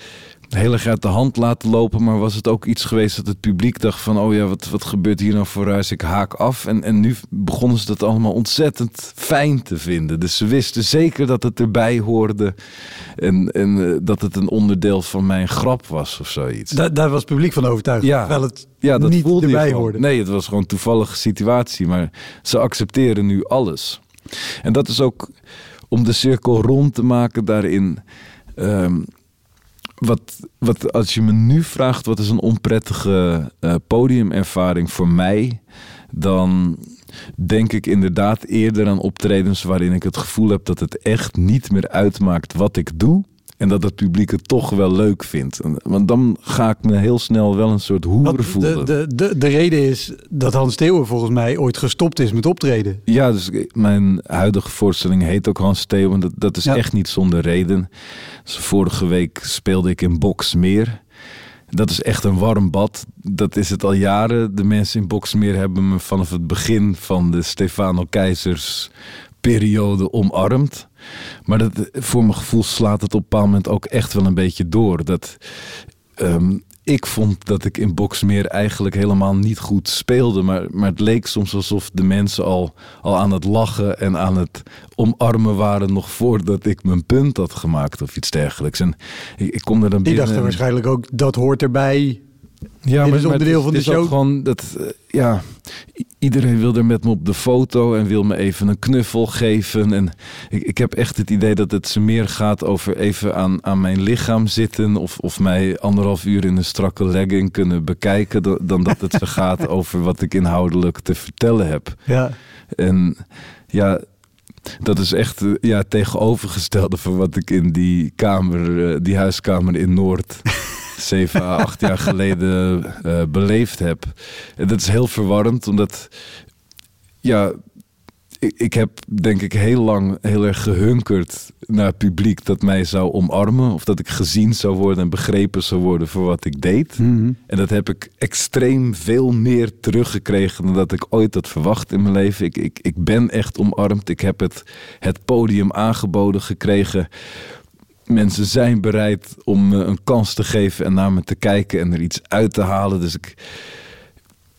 [0.50, 2.04] heel erg uit de hand laten lopen.
[2.04, 4.18] Maar was het ook iets geweest dat het publiek dacht van...
[4.18, 5.92] oh ja, wat, wat gebeurt hier nou voor ruis?
[5.92, 6.66] Ik haak af.
[6.66, 10.20] En, en nu begonnen ze dat allemaal ontzettend fijn te vinden.
[10.20, 12.54] Dus ze wisten zeker dat het erbij hoorde.
[13.16, 16.72] En, en eh, dat het een onderdeel van mijn grap was of zoiets.
[16.72, 18.06] da- daar was het publiek van overtuigd.
[18.06, 18.20] Ja.
[18.20, 20.00] Terwijl het Ja, dat niet voelde erbij hoorde.
[20.00, 21.88] Nee, het was gewoon een toevallige situatie.
[21.88, 22.10] Maar
[22.42, 24.00] ze accepteren nu alles.
[24.62, 25.30] En dat is ook
[25.92, 28.00] om de cirkel rond te maken daarin.
[28.56, 29.02] ehm,
[29.96, 35.62] wat, wat, als je me nu vraagt wat is een onprettige eh, podiumervaring voor mij,
[36.12, 36.78] dan
[37.36, 41.72] denk ik inderdaad eerder aan optredens waarin ik het gevoel heb dat het echt niet
[41.72, 43.24] meer uitmaakt wat ik doe.
[43.62, 45.60] En dat het publiek het toch wel leuk vindt.
[45.84, 48.86] Want dan ga ik me heel snel wel een soort hoer voelen.
[48.86, 52.46] de, de, de, de reden is dat Hans Theeuwen volgens mij ooit gestopt is met
[52.46, 53.02] optreden.
[53.06, 56.14] Ja, dus mijn huidige voorstelling heet ook Hans Theo.
[56.14, 56.76] En dat, dat is Ja.
[56.76, 57.90] echt niet zonder reden.
[58.44, 61.02] Dus vorige week speelde ik in Boksmeer.
[61.70, 63.06] Dat is echt een warm bad.
[63.16, 64.56] Dat is het al jaren.
[64.56, 68.92] De mensen in Boksmeer hebben me vanaf het begin van de Stefano Keizers
[69.42, 70.88] periode omarmd.
[71.46, 74.34] Maar dat, voor mijn gevoel slaat het op een bepaald moment ook echt wel een
[74.34, 75.04] beetje door.
[75.06, 75.38] Dat,
[76.16, 80.42] ehm, ik vond dat ik in Boksmeer eigenlijk helemaal niet goed speelde.
[80.42, 84.38] Maar, maar het leek soms alsof de mensen al, al aan het lachen en aan
[84.38, 84.64] het
[84.96, 85.94] omarmen waren...
[85.94, 88.80] nog voordat ik mijn punt had gemaakt of iets dergelijks.
[88.80, 88.96] En
[89.38, 90.16] ik, ik kom er dan Die binnen...
[90.18, 92.22] dachten en- waarschijnlijk ook, dat hoort erbij.
[92.82, 94.08] ja, Dit is het onderdeel is- van de het show.
[94.08, 95.42] gewoon dat, eh, ja,
[96.22, 99.94] iedereen wil er met me op de foto en wil me even een knuffel geven.
[99.94, 100.10] En
[100.50, 103.82] ik, ik heb echt het idee dat het ze meer gaat over even aan, aan
[103.82, 104.96] mijn lichaam zitten.
[104.96, 108.44] Of, of mij anderhalf uur in een strakke legging kunnen bekijken.
[108.44, 111.94] da- Dan dat het ze gaat over wat ik inhoudelijk te vertellen heb.
[112.06, 112.32] Ja.
[112.76, 113.18] En
[113.68, 114.00] ja,
[114.80, 119.76] dat is echt eh, ja, tegenovergestelde van wat ik in die kamer, eh, die huiskamer
[119.76, 120.42] in Noord,
[121.02, 124.06] zeven à acht jaar geleden eh, beleefd heb.
[124.56, 126.08] En dat is heel verwarrend, omdat
[127.20, 127.52] ja,
[128.42, 132.84] ik, ik heb denk ik heel lang heel erg gehunkerd naar het publiek dat mij
[132.84, 133.72] zou omarmen.
[133.72, 137.00] Of dat ik gezien zou worden en begrepen zou worden voor wat ik deed.
[137.00, 137.32] Mhm.
[137.48, 142.02] En dat heb ik extreem veel meer teruggekregen dan dat ik ooit had verwacht in
[142.02, 142.46] mijn leven.
[142.46, 144.10] Ik, ik, ik ben echt omarmd.
[144.10, 144.64] Ik heb het,
[145.00, 147.08] het podium aangeboden gekregen.
[148.06, 151.94] Mensen zijn bereid om me een kans te geven en naar me te kijken en
[151.94, 153.00] er iets uit te halen.
[153.00, 153.34] Dus ik,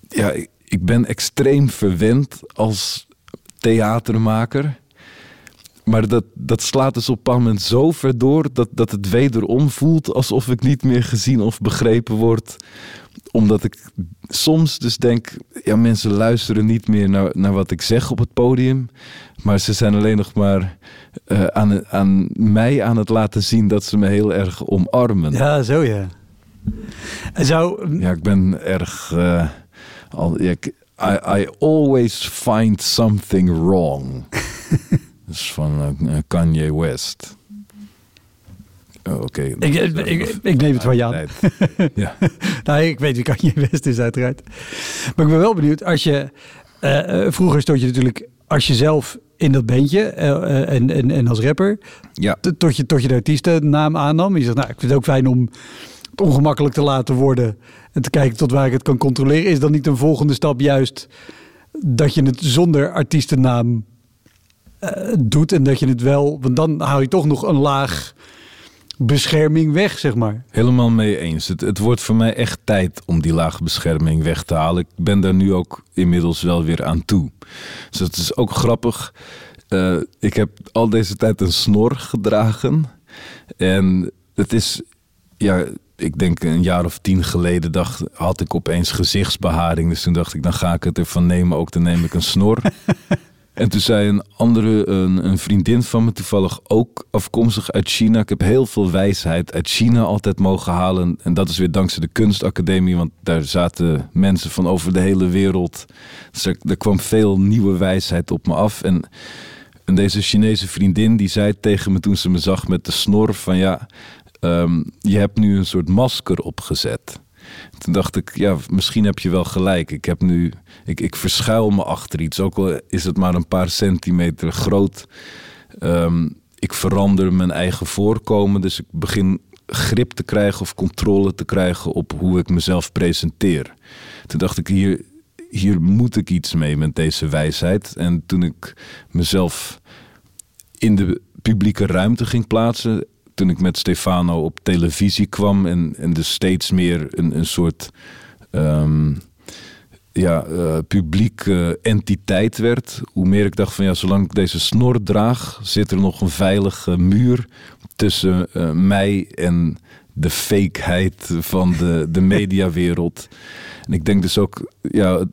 [0.08, 0.32] ja,
[0.64, 3.06] ik, ben extreem verwend als
[3.58, 4.80] theatermaker.
[5.84, 9.70] Maar dat, dat slaat dus op een moment zo ver door dat, dat het wederom
[9.70, 12.56] voelt alsof ik niet meer gezien of begrepen word.
[13.30, 13.90] Omdat ik
[14.22, 18.32] soms dus denk, ja, mensen luisteren niet meer naar, naar wat ik zeg op het
[18.32, 18.88] podium.
[19.42, 20.78] Maar ze zijn alleen nog maar
[21.32, 25.32] eh, aan, aan mij aan het laten zien dat ze me heel erg omarmen.
[25.32, 26.06] Ja, zo ja.
[27.34, 29.12] Zou, Ja, ik ben erg.
[29.16, 29.48] eh,
[30.10, 30.50] al, ja,
[31.02, 34.24] I, I always find something wrong.
[35.30, 37.36] Is van eh, Kanye West.
[39.10, 39.42] Oh, Oké.
[39.42, 41.26] ik, ik, ik, ik neem het van je aan.
[41.94, 42.16] Ja.
[42.64, 44.42] Nou, ik weet wie Kanye West is uiteraard.
[45.16, 46.28] Maar ik ben wel benieuwd, als je...
[47.30, 51.28] vroeger stond je natuurlijk, als je zelf in dat bandje eh, eh, en, en, en
[51.28, 51.78] als rapper...
[52.12, 52.36] ja.
[52.58, 54.36] tot je, tot je de artiestennaam aannam.
[54.36, 55.48] Je zegt, nou, ik vind het ook fijn om
[56.10, 57.58] het ongemakkelijk te laten worden...
[57.92, 59.50] en te kijken tot waar ik het kan controleren.
[59.50, 61.08] Is dan niet een volgende stap juist
[61.80, 63.84] dat je het zonder artiestennaam
[64.78, 65.52] eh, doet...
[65.52, 66.38] en dat je het wel...
[66.40, 68.14] Want dan hou je toch nog een laag
[69.06, 70.44] bescherming weg, zeg maar.
[70.50, 71.48] Helemaal mee eens.
[71.48, 74.82] Het, het wordt voor mij echt tijd om die lage bescherming weg te halen.
[74.82, 77.30] Ik ben daar nu ook inmiddels wel weer aan toe.
[77.90, 79.14] Dus het is ook grappig.
[79.68, 82.84] Eh, ik heb al deze tijd een snor gedragen.
[83.56, 84.82] En het is,
[85.36, 85.64] ja,
[85.96, 89.88] ik denk een jaar of tien geleden dacht, had ik opeens gezichtsbeharing.
[89.88, 91.58] Dus toen dacht ik, dan ga ik het ervan nemen.
[91.58, 92.58] Ook dan neem ik een snor.
[93.52, 98.20] En toen zei een andere, een, een vriendin van me, toevallig ook afkomstig uit China.
[98.20, 101.18] Ik heb heel veel wijsheid uit China altijd mogen halen.
[101.22, 105.28] En dat is weer dankzij de kunstacademie, want daar zaten mensen van over de hele
[105.28, 105.84] wereld.
[106.30, 108.82] Dus er, kwam veel nieuwe wijsheid op me af.
[108.82, 109.08] En,
[109.84, 113.34] en deze Chinese vriendin, die zei tegen me toen ze me zag met de snor
[113.34, 113.86] van ja,
[114.40, 117.20] ehm, je hebt nu een soort masker opgezet.
[117.78, 119.90] Toen dacht ik, ja, misschien heb je wel gelijk.
[119.90, 120.52] Ik heb nu,
[120.84, 125.06] ik, ik verschuil me achter iets, ook al is het maar een paar centimeter groot.
[125.78, 131.44] Ehm, ik verander mijn eigen voorkomen, dus ik begin grip te krijgen of controle te
[131.44, 133.74] krijgen op hoe ik mezelf presenteer.
[134.26, 135.04] Toen dacht ik, hier,
[135.50, 137.96] hier moet ik iets mee met deze wijsheid.
[137.96, 138.76] En toen ik
[139.10, 139.80] mezelf
[140.78, 143.06] in de publieke ruimte ging plaatsen.
[143.34, 147.90] Toen ik met Stefano op televisie kwam en, en dus steeds meer een, een soort
[148.50, 149.14] ehm,
[150.12, 153.00] ja, eh, publieke entiteit werd.
[153.12, 156.28] Hoe meer ik dacht van ja, zolang ik deze snor draag, zit er nog een
[156.28, 157.46] veilige muur
[157.96, 159.76] tussen eh, mij en
[160.12, 163.28] de fakeheid van de, de mediawereld.
[163.86, 165.24] En ik denk dus ook, ja,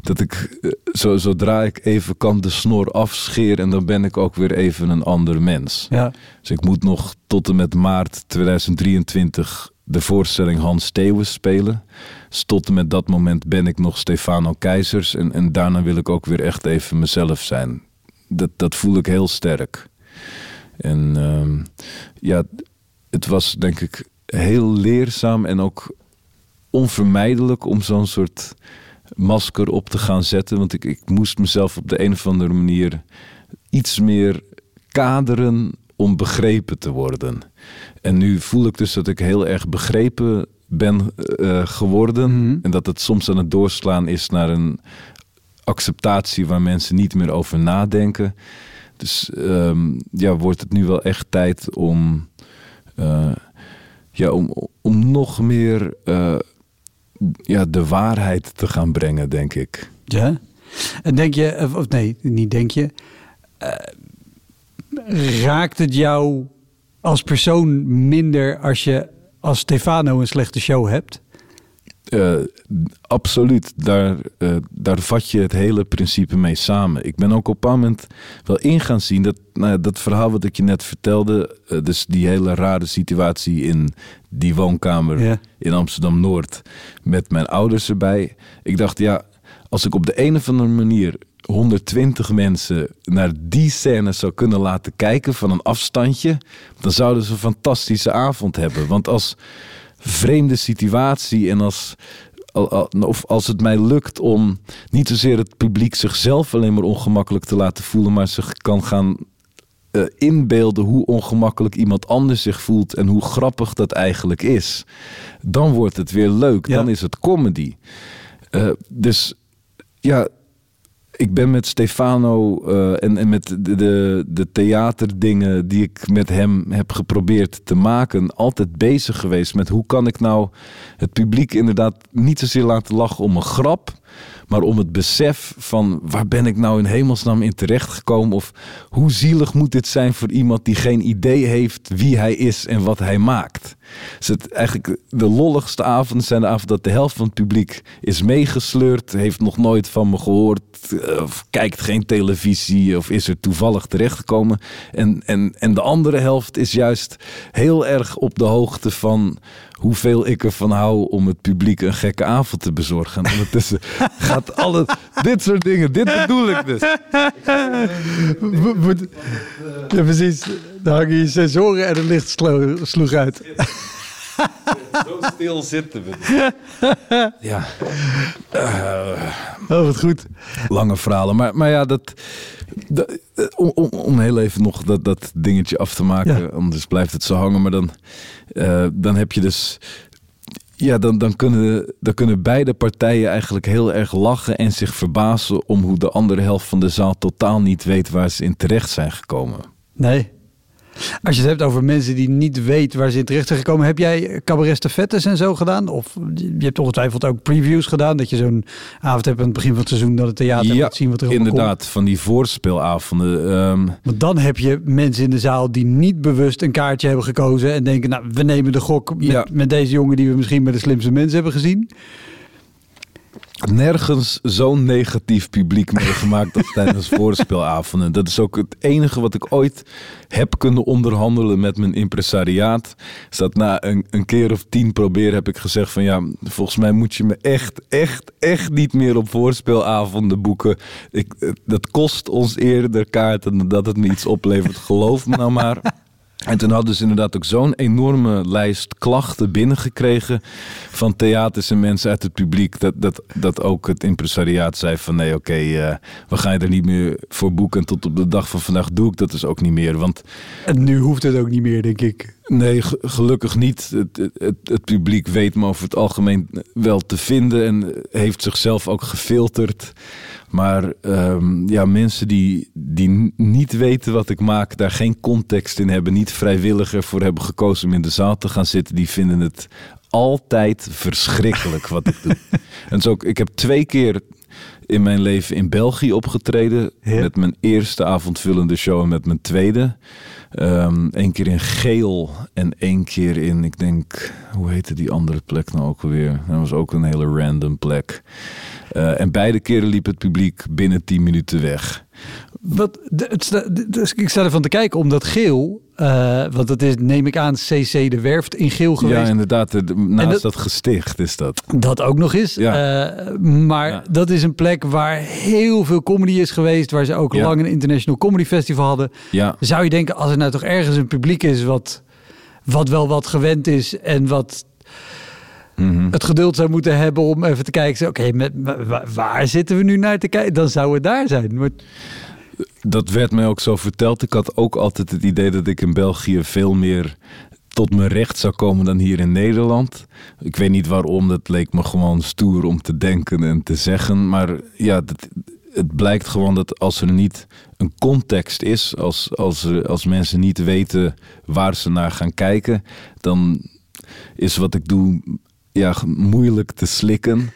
[0.00, 4.16] dat ik eh, zo, zodra ik even kan de snor afscheren en dan ben ik
[4.16, 5.86] ook weer even een ander mens.
[5.90, 6.12] Ja.
[6.40, 11.84] Dus ik moet nog tot en met maart 2023 de voorstelling Hans Theeuwens spelen.
[12.28, 15.14] Dus tot en met dat moment ben ik nog Stefano Keizers.
[15.14, 17.82] En, en daarna wil ik ook weer echt even mezelf zijn.
[18.28, 19.88] Dat, dat voel ik heel sterk.
[20.76, 21.64] En ehm,
[22.20, 22.42] ja,
[23.10, 25.94] het was denk ik heel leerzaam en ook
[26.70, 28.54] onvermijdelijk om zo'n soort
[29.14, 30.58] masker op te gaan zetten.
[30.58, 33.02] Want ik, ik moest mezelf op de een of andere manier
[33.70, 34.42] iets meer
[34.88, 37.38] kaderen om begrepen te worden.
[38.00, 42.44] En nu voel ik dus dat ik heel erg begrepen ben eh, geworden.
[42.44, 42.58] Mhm.
[42.62, 44.80] En dat het soms aan het doorslaan is naar een
[45.64, 48.34] acceptatie waar mensen niet meer over nadenken.
[48.96, 52.28] Dus ehm, ja, wordt het nu wel echt tijd om,
[52.94, 53.32] eh,
[54.10, 56.36] ja, om, om nog meer eh,
[57.42, 59.90] ja, de waarheid te gaan brengen, denk ik.
[60.04, 60.38] Ja.
[61.02, 62.90] En denk je, of, nee, niet denk je.
[63.58, 66.46] eh, raakt het jou
[67.00, 69.08] als persoon minder als je
[69.40, 71.20] als Stefano een slechte show hebt?
[72.08, 72.34] Eh,
[73.00, 77.04] absoluut, daar, eh, daar vat je het hele principe mee samen.
[77.04, 78.06] Ik ben ook op een moment
[78.44, 81.78] wel in gaan zien dat nou ja, dat verhaal wat ik je net vertelde, eh,
[81.82, 83.88] dus die hele rare situatie in
[84.28, 85.40] die woonkamer Ja.
[85.58, 86.62] in Amsterdam Noord
[87.02, 88.36] met mijn ouders erbij.
[88.62, 89.22] Ik dacht, ja,
[89.68, 91.14] als ik op de een of andere manier
[91.46, 96.38] 120 mensen naar die scène zou kunnen laten kijken van een afstandje,
[96.80, 98.86] dan zouden ze een fantastische avond hebben.
[98.86, 99.36] Want als
[99.98, 101.94] vreemde situatie en als,
[102.52, 104.58] al- al- of als het mij lukt om
[104.90, 109.16] niet zozeer het publiek zichzelf alleen maar ongemakkelijk te laten voelen, maar zich kan gaan
[109.90, 114.84] eh, inbeelden hoe ongemakkelijk iemand anders zich voelt en hoe grappig dat eigenlijk is,
[115.42, 116.66] dan wordt het weer leuk.
[116.66, 116.74] Ja.
[116.76, 117.74] Dan is het comedy.
[118.50, 119.34] Eh, dus
[120.00, 120.28] ja,
[121.18, 126.64] ik ben met Stefano eh, en, met de, de, de theaterdingen die ik met hem
[126.68, 130.48] heb geprobeerd te maken, altijd bezig geweest met hoe kan ik nou
[130.96, 133.90] het publiek inderdaad niet zozeer laten lachen om een grap,
[134.48, 138.36] maar om het besef van waar ben ik nou in hemelsnaam in terechtgekomen?
[138.36, 138.52] Of
[138.88, 142.82] hoe zielig moet dit zijn voor iemand die geen idee heeft wie hij is en
[142.82, 143.76] wat hij maakt?
[144.18, 147.82] Dus het, eigenlijk de lolligste avonden zijn de avonden dat de helft van het publiek
[148.00, 153.28] is meegesleurd, heeft nog nooit van me gehoord, eh, of kijkt geen televisie of is
[153.28, 154.58] er toevallig terechtgekomen.
[154.92, 157.16] En, en, en de andere helft is juist
[157.50, 159.38] heel erg op de hoogte van
[159.78, 163.22] hoeveel ik ervan hou om het publiek een gekke avond te bezorgen.
[163.24, 163.78] En ondertussen
[164.18, 164.86] gaat alle
[165.22, 165.92] dit soort dingen.
[165.92, 166.80] Dit bedoel ik dus.
[169.88, 170.42] Ja, precies.
[170.82, 173.42] Dan hangen je sensoren en het licht slo- sloeg uit.
[175.06, 177.32] Zo stil zitten we.
[177.40, 177.64] Ja.
[179.68, 180.26] Oh, wat goed.
[180.68, 181.36] Lange verhalen.
[181.36, 182.12] Maar, maar ja, dat,
[182.88, 183.18] dat-
[183.56, 186.40] om, om, om heel even nog dat, dat dingetje af te maken.
[186.40, 186.46] Ja.
[186.46, 187.62] Anders blijft het zo hangen.
[187.62, 187.90] Maar dan,
[188.52, 189.78] eh, dan heb je dus...
[190.76, 195.68] Ja, dan, dan, kunnen, dan kunnen beide partijen eigenlijk heel erg lachen en zich verbazen
[195.68, 198.90] om hoe de andere helft van de zaal totaal niet weet waar ze in terecht
[198.90, 199.58] zijn gekomen.
[199.92, 200.30] Nee.
[201.22, 203.86] Als je het hebt over mensen die niet weten waar ze in terecht zijn gekomen,
[203.86, 205.88] heb jij cabaret en zo gedaan?
[205.88, 208.64] Of je hebt ongetwijfeld ook previews gedaan, dat je zo'n
[209.00, 211.20] avond hebt aan het begin van het seizoen dat het theater ja, laat zien wat
[211.20, 213.50] er inderdaad, van die voorspelavonden.
[213.50, 213.98] ehm, komt.
[214.02, 217.72] Want dan heb je mensen in de zaal die niet bewust een kaartje hebben gekozen
[217.72, 219.46] en denken, nou, we nemen de gok met, Ja.
[219.52, 221.90] met deze jongen die we misschien met de slimste mensen hebben gezien.
[223.66, 228.12] Nergens zo'n negatief publiek meegemaakt als tijdens voorspelavonden.
[228.12, 229.82] Dat is ook het enige wat ik ooit
[230.28, 232.94] heb kunnen onderhandelen met mijn impresariaat.
[233.30, 236.76] Is dat na een, een keer of tien proberen heb ik gezegd van ja, volgens
[236.76, 240.76] mij moet je me echt, echt, echt niet meer op voorspelavonden boeken.
[241.10, 244.76] Ik, eh, dat kost ons eerder kaarten dan dat het me iets oplevert.
[244.76, 245.80] Geloof me nou maar.
[246.48, 250.40] En toen hadden ze inderdaad ook zo'n enorme lijst klachten binnengekregen
[250.90, 252.80] van theaters en mensen uit het publiek.
[252.80, 255.94] Dat, dat, dat ook het impresariaat zei van nee oké, eh,
[256.28, 257.80] we gaan je er niet meer voor boeken.
[257.80, 259.98] En tot op de dag van vandaag doe ik dat dus ook niet meer.
[259.98, 260.22] Want
[260.66, 262.36] En nu hoeft het ook niet meer, denk ik.
[262.46, 263.90] nee, ge- gelukkig niet.
[263.90, 268.42] Het, het, het, het publiek weet me over het algemeen wel te vinden en heeft
[268.42, 269.92] zichzelf ook gefilterd.
[270.48, 275.88] Maar ehm, ja, mensen die, die niet weten wat ik maak, daar geen context in
[275.88, 279.40] hebben, niet vrijwillig ervoor hebben gekozen om in de zaal te gaan zitten, die vinden
[279.40, 279.68] het
[280.10, 282.36] altijd verschrikkelijk wat ik doe.
[282.90, 284.20] en zo, ik heb twee keer
[284.86, 286.90] in mijn leven in België opgetreden.
[287.02, 287.20] Ja.
[287.20, 289.96] Met mijn eerste avondvullende show en met mijn tweede.
[290.50, 295.72] Eén keer in Geel en één keer in, ik denk, hoe heette die andere plek
[295.72, 296.40] nou ook alweer?
[296.48, 298.22] Dat was ook een hele random plek.
[298.92, 302.04] Eh, en beide keren liep het publiek binnen 10 minuten weg.
[302.60, 302.98] Wat,
[303.88, 307.54] dus ik sta ervan te kijken, omdat geel, eh, want dat is, neem ik aan,
[307.54, 309.20] CC de Werft in geel geweest.
[309.20, 309.70] Ja, inderdaad.
[309.70, 310.56] de- de- naast dat- dat...
[310.56, 311.62] gesticht is dat.
[311.78, 312.54] Dat ook nog eens.
[312.54, 313.06] Ja.
[313.08, 314.02] Eh, maar Ja.
[314.10, 316.90] dat is een plek waar heel veel comedy is geweest.
[316.90, 317.42] Waar ze ook Ja.
[317.42, 319.10] lang een international comedy festival hadden.
[319.30, 322.02] Ja, Zou je denken, als er nou toch ergens een publiek is wat,
[322.64, 323.98] wat wel wat gewend is.
[323.98, 324.64] En wat
[325.78, 326.10] mhm.
[326.10, 328.08] het geduld zou moeten hebben om even te kijken.
[328.08, 328.30] Oké,
[328.86, 330.54] wa- waar zitten we nu naar te kijken?
[330.54, 331.54] Dan zou het daar zijn.
[331.54, 331.70] Maar,
[332.80, 334.22] dat werd mij ook zo verteld.
[334.22, 337.16] Ik had ook altijd het idee dat ik in België veel meer
[337.68, 340.06] tot mijn recht zou komen dan hier in Nederland.
[340.40, 344.28] Ik weet niet waarom, dat leek me gewoon stoer om te denken en te zeggen.
[344.28, 345.28] Maar ja, dat,
[345.72, 350.64] het blijkt gewoon dat als er niet een context is, als, als, als mensen niet
[350.64, 351.14] weten
[351.44, 352.84] waar ze naar gaan kijken,
[353.20, 353.62] dan
[354.36, 355.22] is wat ik doe
[355.72, 357.50] ja, moeilijk te slikken.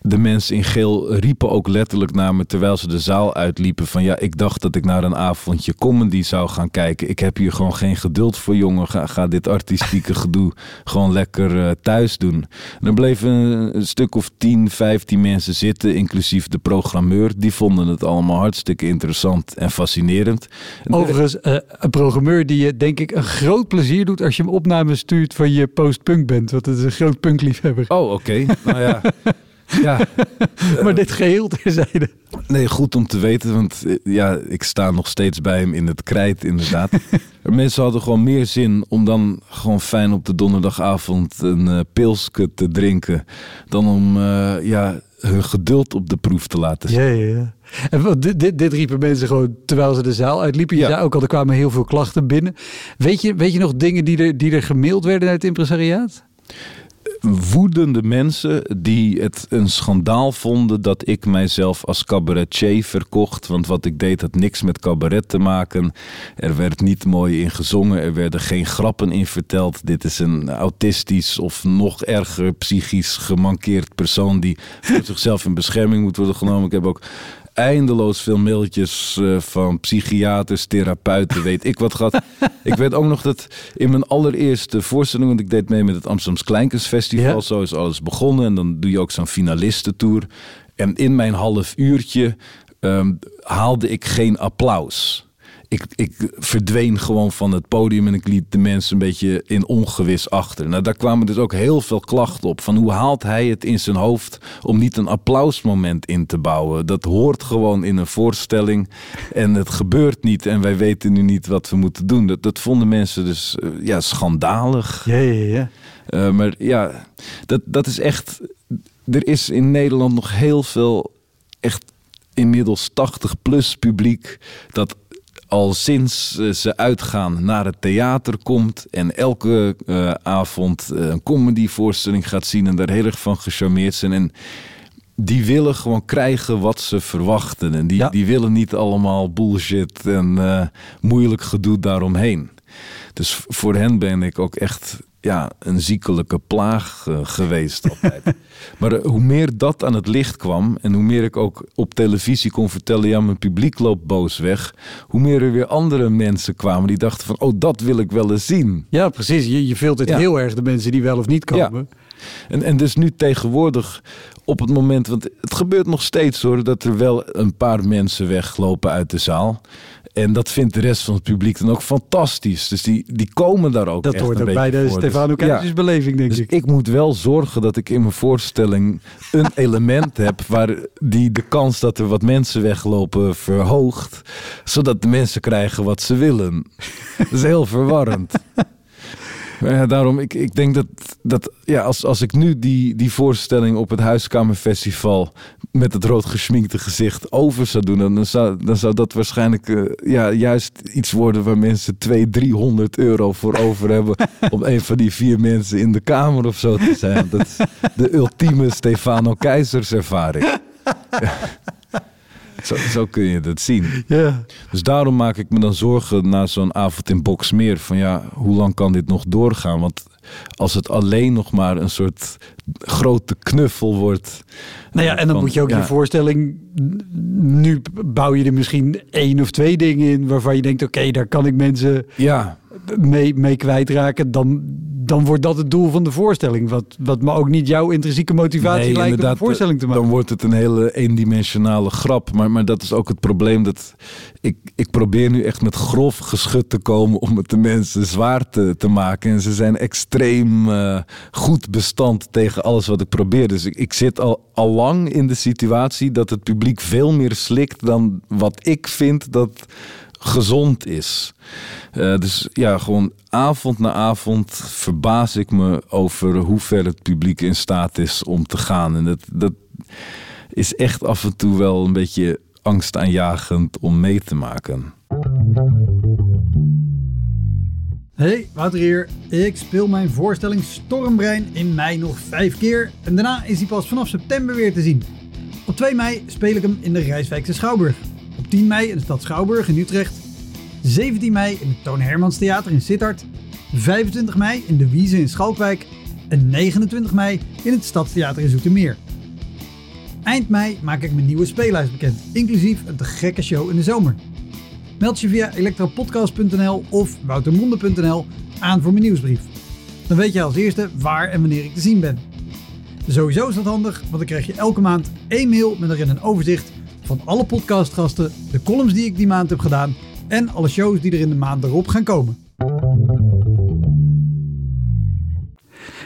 [0.00, 4.02] De mensen in geel riepen ook letterlijk naar me terwijl ze de zaal uitliepen van
[4.02, 7.08] ja, ik dacht dat ik naar een avondje comedy zou gaan kijken.
[7.08, 8.88] Ik heb hier gewoon geen geduld voor jongen.
[8.88, 10.52] Ga, ga dit artistieke gedoe
[10.84, 12.44] gewoon lekker eh, thuis doen.
[12.80, 13.30] En er bleven
[13.76, 17.32] een, stuk of 10, 15 mensen zitten, inclusief de programmeur.
[17.36, 20.48] Die vonden het allemaal hartstikke interessant en fascinerend.
[20.84, 24.42] En overigens, eh, een programmeur die je denk ik een groot plezier doet als je
[24.42, 26.50] hem opnames stuurt van je post-punk bent.
[26.50, 27.84] Want het is een groot punkliefhebber.
[27.88, 28.46] Oh, oké.
[28.64, 29.00] Nou ja.
[29.82, 29.98] Ja,
[30.82, 32.10] maar dit geheel terzijde.
[32.46, 35.86] Nee, goed om te weten, want eh, ja, ik sta nog steeds bij hem in
[35.86, 36.90] het krijt, inderdaad.
[37.42, 42.50] Mensen hadden gewoon meer zin om dan gewoon fijn op de donderdagavond een eh pilsje
[42.54, 43.24] te drinken,
[43.68, 47.00] dan om eh, ja, hun geduld op de proef te laten zien.
[47.00, 47.52] Ja, ja, ja.
[47.90, 50.76] En dit, dit, dit riepen mensen gewoon terwijl ze de zaal uitliepen.
[50.76, 50.88] Je Ja.
[50.88, 52.54] zei ook al, er kwamen heel veel klachten binnen.
[52.98, 56.24] Weet je, weet je nog dingen die er, die er gemaild werden uit het impresariaat?
[57.20, 63.46] Woedende mensen die het een schandaal vonden dat ik mijzelf als cabaretier verkocht.
[63.46, 65.92] Want wat ik deed had niks met cabaret te maken.
[66.36, 69.86] Er werd niet mooi in gezongen, er werden geen grappen in verteld.
[69.86, 76.02] Dit is een autistisch of nog erger psychisch gemankeerd persoon die voor zichzelf in bescherming
[76.02, 76.66] moet worden genomen.
[76.66, 77.00] Ik heb ook
[77.58, 82.20] eindeloos veel mailtjes uh, van psychiaters, therapeuten, weet ik wat gehad.
[82.62, 86.06] ik weet ook nog dat in mijn allereerste voorstelling, want ik deed mee met het
[86.06, 87.40] Amsterdams Kleinkunstfestival, ja.
[87.40, 88.44] zo is alles begonnen.
[88.44, 90.26] En dan doe je ook zo'n finalistentour.
[90.74, 92.36] En in mijn half uurtje
[92.80, 95.27] um, haalde ik geen applaus
[95.68, 99.66] ik, ik verdween gewoon van het podium en ik liet de mensen een beetje in
[99.66, 100.68] ongewis achter.
[100.68, 102.60] Nou, daar kwamen dus ook heel veel klachten op.
[102.60, 106.86] Van hoe haalt hij het in zijn hoofd om niet een applausmoment in te bouwen?
[106.86, 108.88] Dat hoort gewoon in een voorstelling
[109.34, 110.46] en het gebeurt niet.
[110.46, 112.26] En wij weten nu niet wat we moeten doen.
[112.26, 115.04] Dat, dat vonden mensen dus uh, ja, schandalig.
[115.04, 115.70] Ja, ja, ja.
[116.10, 117.06] Uh, maar ja,
[117.46, 118.40] dat, dat is echt.
[119.04, 121.12] Er is in Nederland nog heel veel
[121.60, 121.84] echt
[122.34, 124.38] inmiddels 80 plus publiek
[124.70, 124.96] dat
[125.48, 131.22] al sinds uh, ze uitgaan naar het theater komt en elke uh, avond uh, een
[131.22, 134.12] comedyvoorstelling gaat zien en daar heel erg van gecharmeerd zijn.
[134.12, 134.32] En
[135.16, 137.74] die willen gewoon krijgen wat ze verwachten.
[137.74, 138.08] En die, ja.
[138.08, 140.70] die willen niet allemaal bullshit en
[141.00, 142.50] moeilijk gedoe daaromheen.
[143.12, 144.98] Dus voor hen ben ik ook echt
[145.28, 148.22] ja, een ziekelijke plaag uh, geweest altijd.
[148.78, 151.94] maar uh, hoe meer dat aan het licht kwam en hoe meer ik ook op
[151.94, 154.74] televisie kon vertellen, ja, mijn publiek loopt boos weg,
[155.06, 158.30] hoe meer er weer andere mensen kwamen die dachten van, oh, dat wil ik wel
[158.30, 158.86] eens zien.
[158.90, 159.46] Ja, precies.
[159.46, 160.18] Je, je filtert ja.
[160.18, 161.88] heel erg de mensen die wel of niet komen.
[161.90, 161.96] Ja.
[162.48, 164.02] En, en dus nu tegenwoordig
[164.44, 168.28] op het moment, want het gebeurt nog steeds hoor, dat er wel een paar mensen
[168.28, 169.60] weglopen uit de zaal.
[170.22, 172.68] En dat vindt de rest van het publiek dan ook fantastisch.
[172.68, 174.98] Dus die, die komen daar ook dat echt hoort een ook bij de voor.
[175.00, 176.52] Stefano Keizersbeleving, denk dus ik.
[176.52, 179.00] ik moet wel zorgen dat ik in mijn voorstelling
[179.32, 180.42] een element heb...
[180.46, 184.22] waar die de kans dat er wat mensen weglopen verhoogt.
[184.64, 186.66] Zodat de mensen krijgen wat ze willen.
[187.16, 188.32] Dat is heel verwarrend.
[189.60, 190.86] Ja, daarom, ik, ik denk dat,
[191.22, 195.32] dat ja, als, als ik nu die, die voorstelling op het Huiskamerfestival
[195.70, 199.90] met het rood geschminkte gezicht over zou doen, dan zou, dan zou dat waarschijnlijk uh,
[200.04, 204.16] ja, juist iets worden waar mensen 200, 300 euro voor over hebben
[204.50, 207.28] om een van die vier mensen in de kamer of zo te zijn.
[207.30, 207.56] Dat is
[207.94, 210.44] de ultieme Stefano Keizers ervaring.
[212.62, 214.04] Zo, zo, kun je dat zien.
[214.06, 214.44] Ja.
[214.70, 217.78] Dus daarom maak ik me dan zorgen na zo'n avond in Boksmeer.
[217.78, 219.80] Van ja, hoe lang kan dit nog doorgaan?
[219.80, 220.02] Want
[220.56, 222.36] als het alleen nog maar een soort
[222.78, 224.44] grote knuffel wordt.
[224.92, 225.76] Nou ja, en dan van, moet je ook ja.
[225.76, 226.56] je voorstelling.
[227.40, 231.10] Nu bouw je er misschien één of twee dingen in waarvan je denkt: oké, okay,
[231.10, 232.58] daar kan ik mensen ja.
[232.96, 234.30] Mee, mee kwijtraken.
[234.30, 234.62] Dan,
[235.08, 236.68] dan wordt dat het doel van de voorstelling.
[236.68, 240.02] Wat, wat me ook niet jouw intrinsieke motivatie nee, lijkt om een voorstelling te maken.
[240.02, 242.32] Dan wordt het een hele eendimensionale grap.
[242.32, 243.62] Maar, maar dat is ook het probleem.
[243.62, 243.94] Dat
[244.40, 248.50] ik, ik probeer nu echt met grof geschut te komen om het de mensen zwaar
[248.50, 249.30] te, te maken.
[249.30, 253.48] En ze zijn extreem uh, goed bestand tegen alles wat ik probeer.
[253.48, 257.34] Dus ik, ik zit al, al lang in de situatie dat het publiek veel meer
[257.34, 259.66] slikt dan wat ik vind dat
[260.18, 261.32] gezond is.
[261.92, 267.40] Uh, dus ja, gewoon avond na avond verbaas ik me over hoe ver het publiek
[267.40, 268.96] in staat is om te gaan.
[268.96, 269.52] En dat, dat
[270.52, 274.92] is echt af en toe wel een beetje angstaanjagend om mee te maken.
[278.14, 279.08] Hey, Wouter hier.
[279.28, 282.90] Ik speel mijn voorstelling Stormbrein in mei nog vijf keer.
[283.02, 285.02] En daarna is hij pas vanaf september weer te zien.
[285.66, 287.96] Op 2 mei speel ik hem in de Rijswijkse Schouwburg.
[288.48, 290.14] Op 10 mei in de stad Schouwburg in Utrecht.
[290.82, 293.24] 17 mei in het Toon Hermans Theater in Sittard.
[293.74, 295.86] 25 mei in de Wiese in Schalkwijk.
[296.28, 298.96] En 29 mei in het Stadstheater in Zoetermeer.
[300.22, 303.82] Eind mei maak ik mijn nieuwe speellijst bekend, inclusief een te gekke show in de
[303.82, 304.14] zomer.
[304.98, 308.26] Meld je via elektropodcast.nl of woutermonde.nl
[308.58, 309.40] aan voor mijn nieuwsbrief.
[310.06, 312.18] Dan weet je als eerste waar en wanneer ik te zien ben.
[313.08, 316.22] Sowieso is dat handig, want dan krijg je elke maand één mail met erin een
[316.22, 316.76] overzicht
[317.08, 319.94] van alle podcastgasten, de columns die ik die maand heb gedaan
[320.26, 322.38] en alle shows die er in de maand erop gaan komen.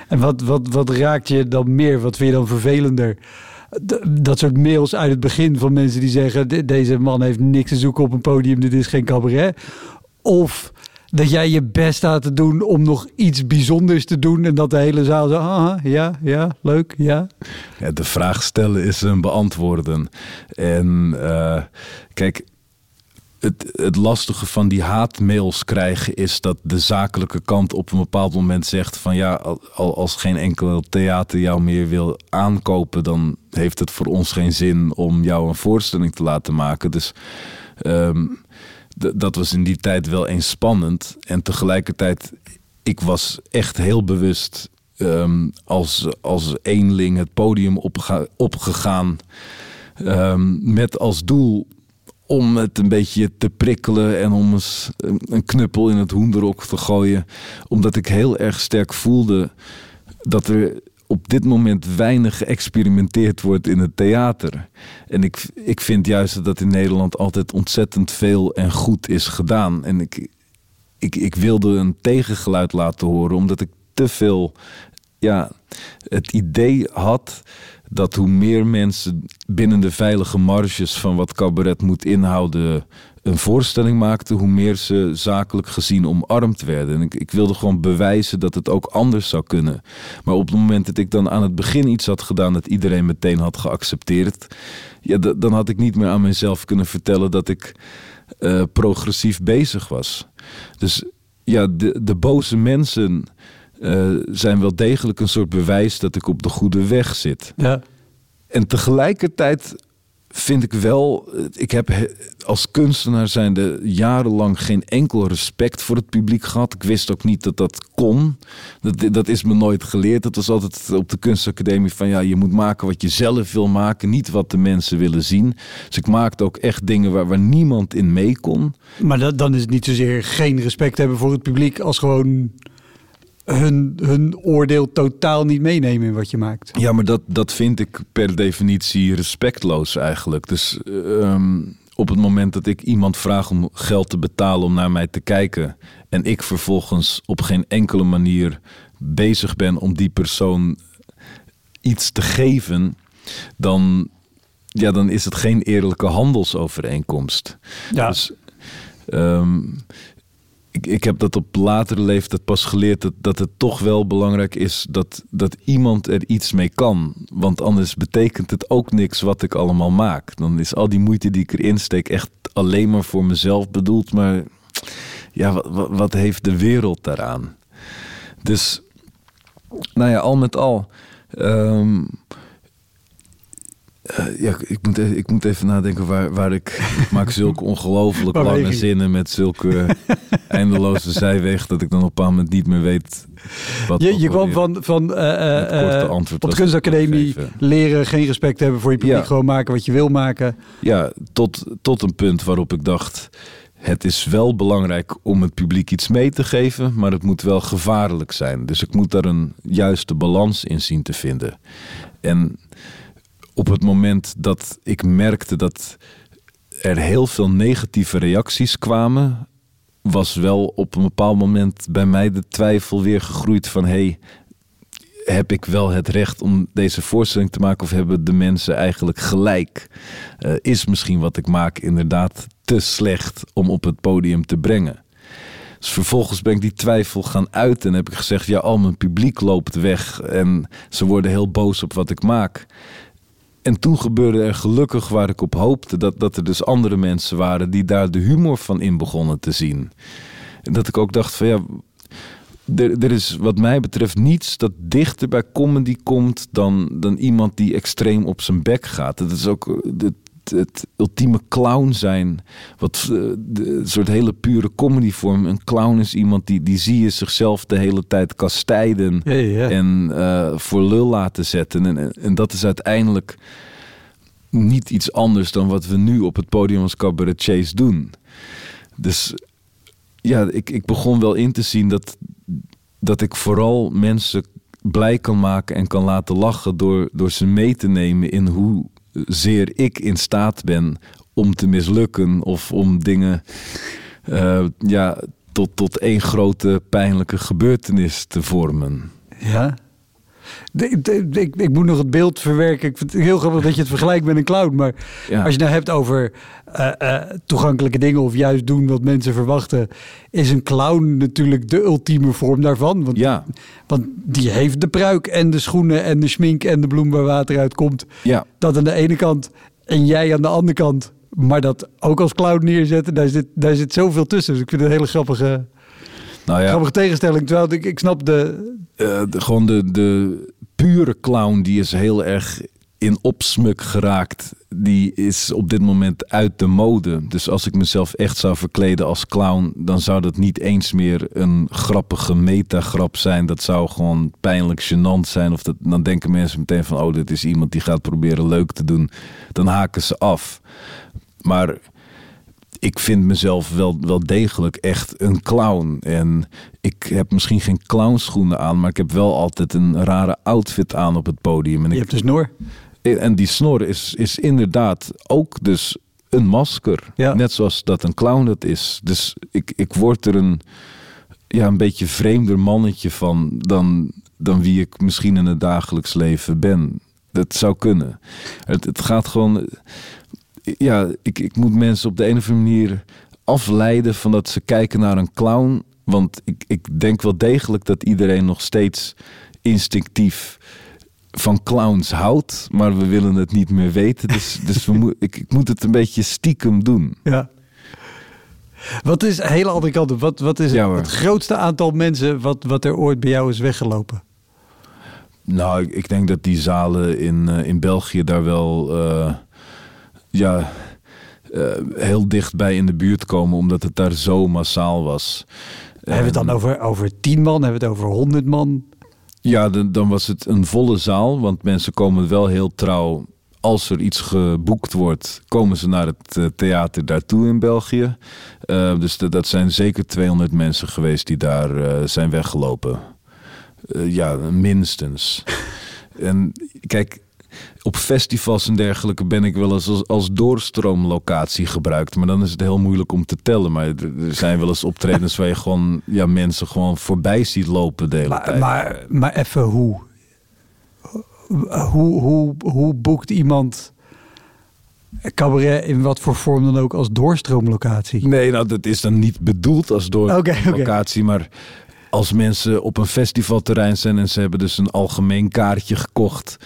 [0.08, 2.00] En wat, wat, wat raakt je dan meer?
[2.00, 3.16] Wat vind je dan vervelender?
[4.08, 7.76] dat soort mails uit het begin van mensen die zeggen: deze man heeft niks te
[7.76, 9.60] zoeken op een podium, dit is geen cabaret.
[10.22, 10.72] Of
[11.14, 14.70] dat jij je best staat te doen om nog iets bijzonders te doen en dat
[14.70, 17.26] de hele zaal zo, ah, ja, ja, leuk, ja.
[17.78, 17.90] ja.
[17.90, 20.08] De vraag stellen is een beantwoorden.
[20.54, 21.62] En uh,
[22.14, 22.44] kijk,
[23.38, 28.34] het, het lastige van die haatmails krijgen is dat de zakelijke kant op een bepaald
[28.34, 29.34] moment zegt van ja,
[29.74, 34.52] al, als geen enkel theater jou meer wil aankopen, dan heeft het voor ons geen
[34.52, 36.90] zin om jou een voorstelling te laten maken.
[36.90, 37.14] Dus
[37.76, 38.26] ehm,
[39.14, 41.16] dat was in die tijd wel eens spannend.
[41.20, 42.32] En tegelijkertijd,
[42.82, 47.78] ik was echt heel bewust um, als, als eenling het podium
[48.36, 49.16] opgegaan.
[50.00, 51.66] Um, met als doel
[52.26, 54.90] om het een beetje te prikkelen en om eens
[55.20, 57.26] een knuppel in het hoenderok te gooien.
[57.68, 59.50] Omdat ik heel erg sterk voelde
[60.20, 60.80] dat er
[61.12, 64.68] op dit moment weinig geëxperimenteerd wordt in het theater.
[65.08, 69.84] En ik, ik vind juist dat in Nederland altijd ontzettend veel en goed is gedaan.
[69.84, 70.28] En ik,
[70.98, 74.52] ik, ik wilde een tegengeluid laten horen, omdat ik te veel
[75.18, 75.50] ja,
[76.08, 77.42] het idee had
[77.88, 82.84] dat hoe meer mensen binnen de veilige marges van wat cabaret moet inhouden
[83.22, 86.94] een voorstelling maakten, hoe meer ze zakelijk gezien omarmd werden.
[86.94, 89.82] En ik, ik, wilde gewoon bewijzen dat het ook anders zou kunnen.
[90.24, 93.06] Maar op het moment dat ik dan aan het begin iets had gedaan dat iedereen
[93.06, 94.46] meteen had geaccepteerd,
[95.00, 97.74] ja, dan had ik niet meer aan mezelf kunnen vertellen dat ik
[98.40, 100.28] uh, progressief bezig was.
[100.78, 101.04] Dus
[101.44, 103.24] ja, de, de boze mensen
[103.80, 107.52] uh, zijn wel degelijk een soort bewijs dat ik op de goede weg zit.
[107.56, 107.82] Ja.
[108.46, 109.74] En tegelijkertijd
[110.32, 111.90] vind ik wel, ik heb
[112.44, 116.74] als kunstenaar zijnde jarenlang geen enkel respect voor het publiek gehad.
[116.74, 118.36] Ik wist ook niet dat dat kon.
[118.80, 120.22] Dat, dat is me nooit geleerd.
[120.22, 123.68] Dat was altijd op de kunstacademie van ja, je moet maken wat je zelf wil
[123.68, 125.56] maken, niet wat de mensen willen zien.
[125.86, 128.74] Dus ik maakte ook echt dingen waar, waar niemand in mee kon.
[129.02, 132.50] Maar dat, dan is het niet zozeer geen respect hebben voor het publiek als gewoon
[133.44, 136.70] hun, hun oordeel totaal niet meenemen in wat je maakt.
[136.78, 140.48] Ja, maar dat, dat vind ik per definitie respectloos eigenlijk.
[140.48, 141.60] Dus ehm,
[141.94, 145.20] op het moment dat ik iemand vraag om geld te betalen om naar mij te
[145.20, 145.76] kijken
[146.08, 148.60] en ik vervolgens op geen enkele manier
[148.98, 150.78] bezig ben om die persoon
[151.80, 152.96] iets te geven,
[153.56, 154.08] dan,
[154.66, 157.58] ja, dan is het geen eerlijke handelsovereenkomst.
[157.94, 158.08] Ja.
[158.08, 158.32] Dus,
[159.08, 159.84] um,
[160.72, 164.54] ik, ik heb dat op latere leeftijd pas geleerd dat, dat het toch wel belangrijk
[164.54, 167.14] is dat, dat iemand er iets mee kan.
[167.32, 170.36] Want anders betekent het ook niks wat ik allemaal maak.
[170.36, 174.12] Dan is al die moeite die ik erin steek echt alleen maar voor mezelf bedoeld.
[174.12, 174.42] Maar
[175.32, 177.56] ja, wat, wat heeft de wereld daaraan?
[178.42, 178.82] Dus,
[179.94, 180.88] nou ja, al met al.
[181.38, 182.08] Um,
[184.18, 186.68] uh, ja, ik moet, even, ik moet even nadenken waar, waar ik,
[187.00, 189.86] ik maak zulke ongelooflijk lange zinnen met zulke
[190.48, 193.26] eindeloze zijweg dat ik dan op een bepaald moment niet meer weet
[193.88, 194.02] wat.
[194.02, 198.92] Je, je kwam van, van uh, uh, op de kunstacademie leren geen respect hebben voor
[198.92, 200.56] je publiek, gewoon maken wat je wil maken.
[200.80, 203.30] Ja, tot, tot een punt waarop ik dacht.
[203.82, 207.60] Het is wel belangrijk om het publiek iets mee te geven, maar het moet wel
[207.60, 208.66] gevaarlijk zijn.
[208.66, 211.58] Dus ik moet daar een juiste balans in zien te vinden.
[212.20, 212.58] En
[213.54, 215.96] op het moment dat ik merkte dat
[216.80, 219.48] er heel veel negatieve reacties kwamen,
[220.02, 224.18] was wel op een bepaald moment bij mij de twijfel weer gegroeid van hey,
[225.24, 229.18] heb ik wel het recht om deze voorstelling te maken of hebben de mensen eigenlijk
[229.18, 229.86] gelijk?
[230.38, 235.04] Uh, is misschien wat ik maak inderdaad te slecht om op het podium te brengen?
[235.78, 238.96] Dus vervolgens ben ik die twijfel gaan uiten en heb ik gezegd: ja, al mijn
[238.96, 242.66] publiek loopt weg en ze worden heel boos op wat ik maak.
[243.62, 247.36] En toen gebeurde er gelukkig waar ik op hoopte dat, dat er dus andere mensen
[247.36, 249.90] waren die daar de humor van in begonnen te zien.
[250.62, 251.58] En dat ik ook dacht van ja,
[252.76, 257.56] er, er is wat mij betreft niets dat dichter bij comedy komt dan, dan iemand
[257.56, 259.18] die extreem op zijn bek gaat.
[259.18, 260.14] Dat is ook het,
[260.50, 262.44] het ultieme clown zijn.
[262.78, 265.46] Wat eh, de soort hele pure comedyvorm.
[265.46, 269.22] Een clown is iemand die, die zie je zichzelf de hele tijd kastijden.
[269.22, 271.86] En uh, voor lul laten zetten.
[271.86, 273.38] En, en dat is uiteindelijk
[274.50, 278.12] niet iets anders dan wat we nu op het podium als cabaretiers doen.
[278.96, 279.34] Dus
[280.16, 282.16] ja, ik, ik begon wel in te zien dat,
[282.98, 284.44] dat ik vooral mensen
[284.82, 288.84] blij kan maken en kan laten lachen door, door ze mee te nemen in hoe
[289.12, 290.96] zeer ik in staat ben
[291.34, 293.42] om te mislukken of om dingen
[294.28, 299.10] uh, ja, tot, tot één grote pijnlijke gebeurtenis te vormen.
[299.38, 299.74] Ja.
[300.74, 302.88] Ik, ik, ik, moet nog het beeld verwerken.
[302.88, 304.74] Ik vind het heel grappig dat je het vergelijkt met een clown.
[304.74, 304.94] Maar
[305.44, 306.32] als je nou hebt over
[306.78, 309.88] uh, uh, toegankelijke dingen of juist doen wat mensen verwachten,
[310.30, 313.04] is een clown natuurlijk de ultieme vorm daarvan.
[313.04, 313.44] Want, ja.
[313.86, 317.24] want die heeft de pruik en de schoenen en de schmink en de bloem waar
[317.24, 318.06] water uitkomt.
[318.22, 318.44] Ja.
[318.58, 319.50] Dat aan de ene kant
[319.84, 323.74] en jij aan de andere kant maar dat ook als clown neerzetten, daar zit, daar
[323.74, 324.52] zit zoveel tussen.
[324.52, 325.64] Dus ik vind het een hele grappige,
[326.46, 327.46] Nou ja, grappige tegenstelling.
[327.46, 328.72] Terwijl ik, ik snap de...
[328.96, 330.38] eh, de- gewoon de, de
[330.76, 332.60] pure clown die is heel erg
[332.98, 334.52] in opsmuk geraakt.
[334.68, 337.26] Die is op dit moment uit de mode.
[337.28, 341.26] Dus als ik mezelf echt zou verkleden als clown, dan zou dat niet eens meer
[341.32, 343.46] een grappige metagrap zijn.
[343.46, 345.52] Dat zou gewoon pijnlijk gênant zijn.
[345.52, 348.72] Of dat, dan denken mensen meteen van, oh, dit is iemand die gaat proberen leuk
[348.72, 349.10] te doen.
[349.52, 350.60] Dan haken ze af.
[351.40, 351.76] Maar
[352.82, 355.96] ik vind mezelf wel, wel degelijk echt een clown.
[356.00, 356.48] En
[356.80, 361.16] ik heb misschien geen clownschoenen aan, maar ik heb wel altijd een rare outfit aan
[361.16, 361.84] op het podium.
[361.84, 362.50] En, Je ik, hebt de snor.
[363.02, 365.96] en die snor is, is inderdaad ook dus
[366.28, 367.12] een masker.
[367.16, 367.34] Ja.
[367.34, 369.00] Net zoals dat een clown dat is.
[369.02, 370.60] Dus ik, ik word er een,
[371.48, 376.58] ja, een beetje vreemder mannetje van dan, dan wie ik misschien in het dagelijks leven
[376.58, 377.00] ben.
[377.32, 378.20] Dat zou kunnen.
[378.64, 379.68] Het, het gaat gewoon.
[380.62, 383.04] Ja, ik, ik moet mensen op de een of andere manier
[383.44, 385.84] afleiden van dat ze kijken naar een clown.
[386.04, 389.14] Want ik, ik denk wel degelijk dat iedereen nog steeds
[389.62, 390.58] instinctief
[391.30, 392.68] van clowns houdt.
[392.70, 394.28] Maar we willen het niet meer weten.
[394.28, 397.14] Dus, dus we moet, ik, ik moet het een beetje stiekem doen.
[397.22, 397.50] Ja.
[399.02, 402.64] Wat is, hele andere kant op, wat, wat is Ja, het grootste aantal mensen wat,
[402.64, 404.22] wat er ooit bij jou is weggelopen?
[405.44, 409.34] Nou, ik, ik denk dat die zalen in, eh, in België daar wel eh,
[410.32, 410.72] ja,
[411.52, 411.62] eh,
[411.94, 415.44] heel dichtbij in de buurt komen, omdat het daar zo massaal was.
[415.94, 417.62] Hebben we het dan over, over 10 man?
[417.62, 418.84] Hebben we het over 100 man?
[419.40, 423.24] Ja, dan, dan was het een volle zaal, want mensen komen wel heel trouw.
[423.60, 428.16] Als er iets geboekt wordt, komen ze naar het eh, theater daartoe in België.
[428.60, 432.98] Eh, dus dat, dat zijn zeker 200 mensen geweest die daar zijn weggelopen.
[434.04, 435.42] Ja, minstens.
[436.18, 436.52] en
[436.86, 437.20] kijk,
[437.82, 442.16] op festivals en dergelijke ben ik wel eens als, als doorstroomlocatie gebruikt.
[442.16, 443.72] Maar dan is het heel moeilijk om te tellen.
[443.72, 448.10] Maar er, zijn wel eens optredens waar je gewoon ja, mensen gewoon voorbij ziet lopen
[448.10, 448.58] de hele Maar, tijd.
[448.58, 450.00] maar, maar even hoe?
[451.90, 452.54] Hoe, hoe?
[452.64, 453.92] hoe boekt iemand
[455.34, 458.28] cabaret in wat voor vorm dan ook als doorstroomlocatie?
[458.28, 460.70] Nee, nou, dat is dan niet bedoeld als door Oké, oké.
[460.70, 461.48] locatie, maar
[462.10, 466.56] als mensen op een festivalterrein zijn en ze hebben dus een algemeen kaartje gekocht,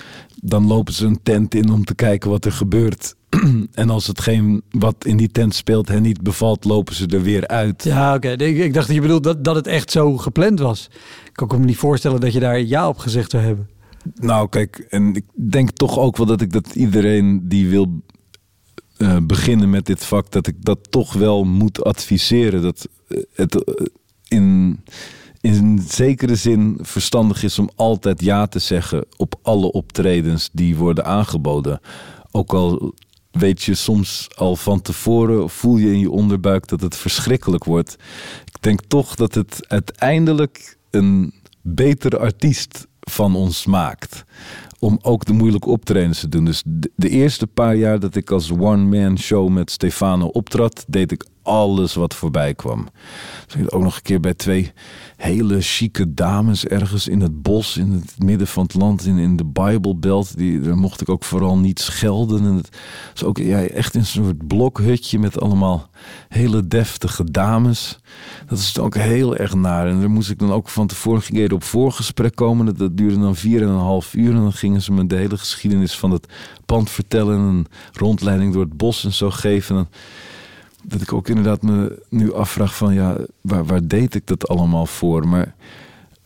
[0.48, 3.14] dan lopen ze een tent in om te kijken wat er gebeurt.
[3.72, 7.46] en als hetgeen wat in die tent speelt hen niet bevalt, lopen ze er weer
[7.46, 7.84] uit.
[7.84, 8.28] Ja, oké.
[8.30, 10.90] Ik, ik dacht dat je bedoelt dat, dat het echt zo gepland was.
[11.26, 13.68] Ik kan me niet voorstellen dat je daar ja op gezegd zou hebben.
[14.14, 18.02] Nou, kijk, en ik denk toch ook wel dat ik dat iedereen die wil
[18.96, 22.62] eh, beginnen met dit vak, dat ik dat toch wel moet adviseren.
[22.62, 23.86] Dat eh, het eh,
[24.28, 24.78] in,
[25.46, 31.04] in zekere zin verstandig is om altijd ja te zeggen op alle optredens die worden
[31.04, 31.80] aangeboden.
[32.30, 32.94] Ook al
[33.30, 37.96] weet je soms al van tevoren, voel je in je onderbuik dat het verschrikkelijk wordt.
[38.44, 44.24] Ik denk toch dat het uiteindelijk een betere artiest van ons maakt.
[44.78, 46.44] Om ook de moeilijke optredens te doen.
[46.44, 51.12] Dus de, de eerste paar jaar dat ik als one-man show met Stefano optrad, deed
[51.12, 52.88] ik alles wat voorbij kwam.
[53.46, 54.72] Dus ook nog een keer bij twee
[55.16, 59.36] hele chique dames ergens in het bos, in het midden van het land, in, in
[59.36, 59.44] de
[59.96, 60.36] Belt.
[60.36, 62.44] Die, daar mocht ik ook vooral niet schelden.
[62.44, 62.70] En het
[63.14, 65.90] is ook ja, echt in een soort blokhutje met allemaal
[66.28, 67.98] hele deftige dames.
[68.46, 69.86] Dat is ook heel erg naar.
[69.86, 72.66] En daar moest ik dan ook van tevoren ging op voorgesprek komen.
[72.66, 74.30] Dat, dat duurde dan vier en een half uur.
[74.34, 76.26] En dan gingen ze me de hele geschiedenis van het
[76.66, 77.34] pand vertellen.
[77.36, 79.76] En een rondleiding door het bos en zo geven.
[79.76, 79.88] En
[80.88, 84.86] dat ik ook inderdaad me nu afvraag van ja, waar, waar deed ik dat allemaal
[84.86, 85.28] voor?
[85.28, 85.54] Maar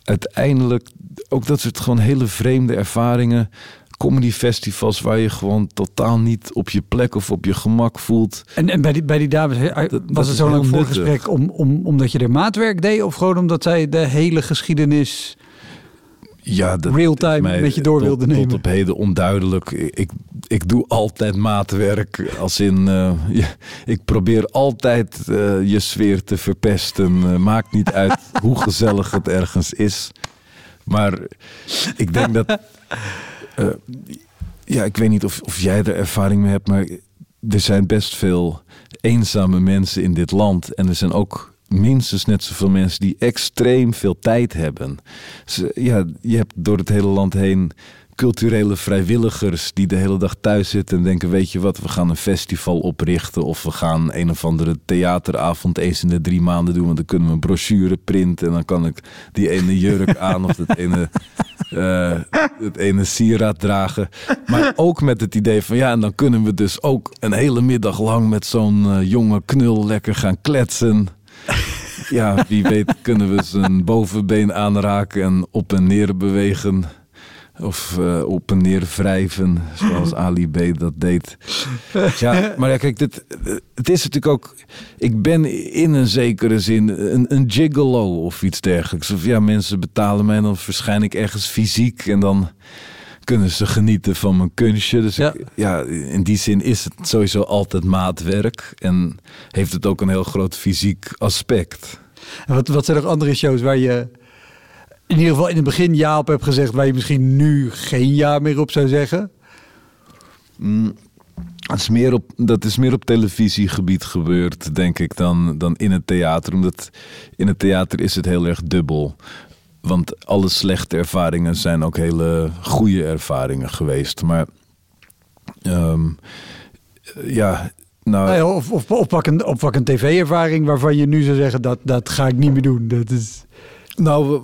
[0.03, 0.89] uiteindelijk,
[1.29, 3.49] ook dat soort gewoon hele vreemde ervaringen.
[3.97, 8.43] Comedy festivals waar je gewoon totaal niet op je plek of op je gemak voelt.
[8.55, 9.57] En, en bij, die, bij die dames,
[9.89, 13.03] dat was het zo'n lang voorgesprek om, om, omdat je er maatwerk deed?
[13.03, 15.37] Of gewoon omdat zij de hele geschiedenis
[16.43, 18.47] Ja, dat real-time met je door tot- wilde nemen?
[18.47, 19.71] Tot op heden onduidelijk.
[19.71, 20.11] Ik,
[20.47, 22.33] ik doe altijd maatwerk.
[22.39, 23.47] Als in, eh, ja,
[23.85, 27.23] ik probeer altijd eh, je sfeer te verpesten.
[27.23, 30.11] Eh, maakt niet uit hoe gezellig het ergens is.
[30.83, 31.19] Maar
[31.95, 32.59] ik denk dat...
[34.65, 36.87] ja, ik weet niet of, of jij er ervaring mee hebt, maar
[37.49, 38.61] er zijn best veel
[39.01, 40.73] eenzame mensen in dit land.
[40.73, 44.97] En er zijn ook minstens net zoveel mensen die extreem veel tijd hebben.
[45.45, 47.71] Ze, ja, je hebt door het hele land heen
[48.21, 52.09] culturele vrijwilligers die de hele dag thuis zitten en denken: Weet je wat, we gaan
[52.09, 53.43] een festival oprichten.
[53.43, 56.85] Of we gaan een of andere theateravond eens in de drie maanden doen.
[56.85, 58.47] Want dan kunnen we een brochure printen.
[58.47, 58.99] En dan kan ik
[59.31, 61.09] die ene jurk aan of dat ene,
[61.73, 62.19] uh,
[62.59, 64.09] het ene sieraad dragen.
[64.45, 67.61] Maar ook met het idee van ja, en dan kunnen we dus ook een hele
[67.61, 71.07] middag lang met zo'n uh, jonge knul lekker gaan kletsen.
[72.09, 76.83] Ja, wie weet kunnen we zijn bovenbeen aanraken en op en neer bewegen.
[77.59, 81.37] Of uh, op en neer wrijven, zoals Ali B dat deed.
[82.19, 83.25] Ja, maar ja, kijk, dit,
[83.75, 84.55] het is natuurlijk ook...
[84.97, 89.11] Ik ben in een zekere zin een, een gigolo of iets dergelijks.
[89.11, 92.05] Of ja, mensen betalen mij dan waarschijnlijk ergens fysiek...
[92.05, 92.49] en dan
[93.23, 95.01] kunnen ze genieten van mijn kunstje.
[95.01, 95.33] Dus ja.
[95.33, 98.73] Ik, ja, in die zin is het sowieso altijd maatwerk.
[98.77, 99.17] En
[99.49, 101.99] heeft het ook een heel groot fysiek aspect.
[102.45, 104.07] En wat, wat zijn nog andere shows waar je
[105.07, 106.73] in ieder geval in het begin ja op hebt gezegd...
[106.73, 109.31] waar je misschien nu geen ja meer op zou zeggen?
[110.57, 110.95] Mm,
[111.55, 115.91] dat, is meer op, dat is meer op televisiegebied gebeurd, denk ik, dan, dan in
[115.91, 116.53] het theater.
[116.53, 116.89] Omdat
[117.35, 119.15] in het theater is het heel erg dubbel.
[119.81, 124.23] Want alle slechte ervaringen zijn ook hele goede ervaringen geweest.
[124.23, 124.45] Maar
[125.63, 126.17] um,
[127.25, 127.71] ja,
[128.03, 131.35] nou, nou ja, of, of, of pak een, of een tv-ervaring waarvan je nu zou
[131.35, 132.87] zeggen dat dat ga ik niet meer doen.
[132.87, 133.45] Dat is...
[133.95, 134.41] Nou,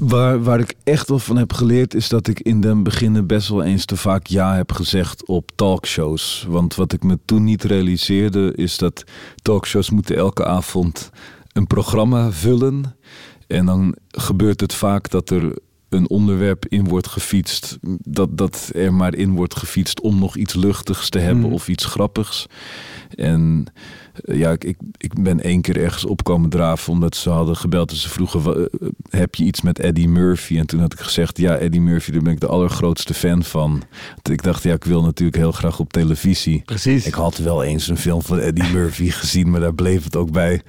[0.00, 3.48] waar, waar ik echt wel van heb geleerd is dat ik in den beginnen best
[3.48, 6.46] wel eens te vaak ja heb gezegd op talkshows.
[6.48, 9.04] Want wat ik me toen niet realiseerde is dat
[9.42, 11.10] talkshows moeten elke avond
[11.52, 12.96] een programma vullen.
[13.50, 17.78] En dan gebeurt het vaak dat er een onderwerp in wordt gefietst.
[18.02, 21.52] Dat, dat er maar in wordt gefietst om nog iets luchtigs te hebben mm.
[21.52, 22.46] of iets grappigs.
[23.14, 23.66] En
[24.24, 28.08] ja, ik, ik ben één keer ergens opkomen draven omdat ze hadden gebeld en ze
[28.08, 30.58] vroegen: eh, heb je iets met Eddie Murphy?
[30.58, 33.82] En toen had ik gezegd: ja, Eddie Murphy, daar ben ik de allergrootste fan van.
[34.30, 36.62] ik dacht: ja, ik wil natuurlijk heel graag op televisie.
[36.64, 37.06] Precies.
[37.06, 40.30] Ik had wel eens een film van Eddie Murphy gezien, maar daar bleef het ook
[40.30, 40.62] bij.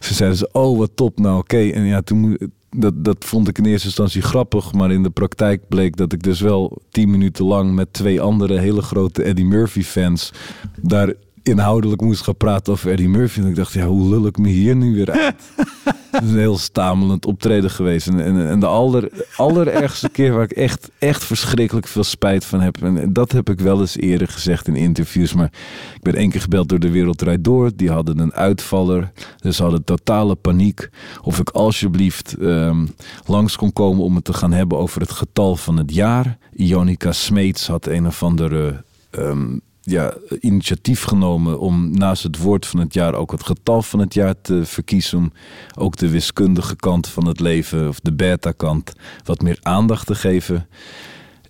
[0.00, 1.70] Ze zeiden ze: oh, wat top, nou oké.
[1.70, 2.38] En ja, toen
[2.76, 6.22] dat, dat vond ik in eerste instantie grappig, maar in de praktijk bleek dat ik
[6.22, 10.32] dus wel tien minuten lang met twee andere hele grote Eddie Murphy fans
[10.80, 13.40] daar inhoudelijk moest gaan praten over Eddie Murphy.
[13.40, 15.34] En ik dacht, ja, hoe lul ik me hier nu weer uit?
[16.12, 18.06] Het is een heel stamelend optreden geweest.
[18.06, 22.60] En, en, en de aller, allerergste keer waar ik echt, echt verschrikkelijk veel spijt van
[22.60, 22.82] heb.
[22.82, 25.34] En dat heb ik wel eens eerder gezegd in interviews.
[25.34, 25.52] Maar
[25.94, 27.70] ik ben één keer gebeld door de Wereldrijd Door.
[27.76, 29.12] Die hadden een uitvaller.
[29.40, 30.88] Dus ze hadden totale paniek.
[31.22, 32.94] Of ik alsjeblieft um,
[33.26, 36.38] langs kon komen om het te gaan hebben over het getal van het jaar.
[36.54, 38.84] Ionica Smeets had een of andere...
[39.10, 43.98] Um, ja, initiatief genomen om naast het woord van het jaar ook het getal van
[43.98, 45.18] het jaar te verkiezen.
[45.18, 45.32] Om
[45.78, 48.92] ook de wiskundige kant van het leven, of de beta-kant,
[49.24, 50.68] wat meer aandacht te geven.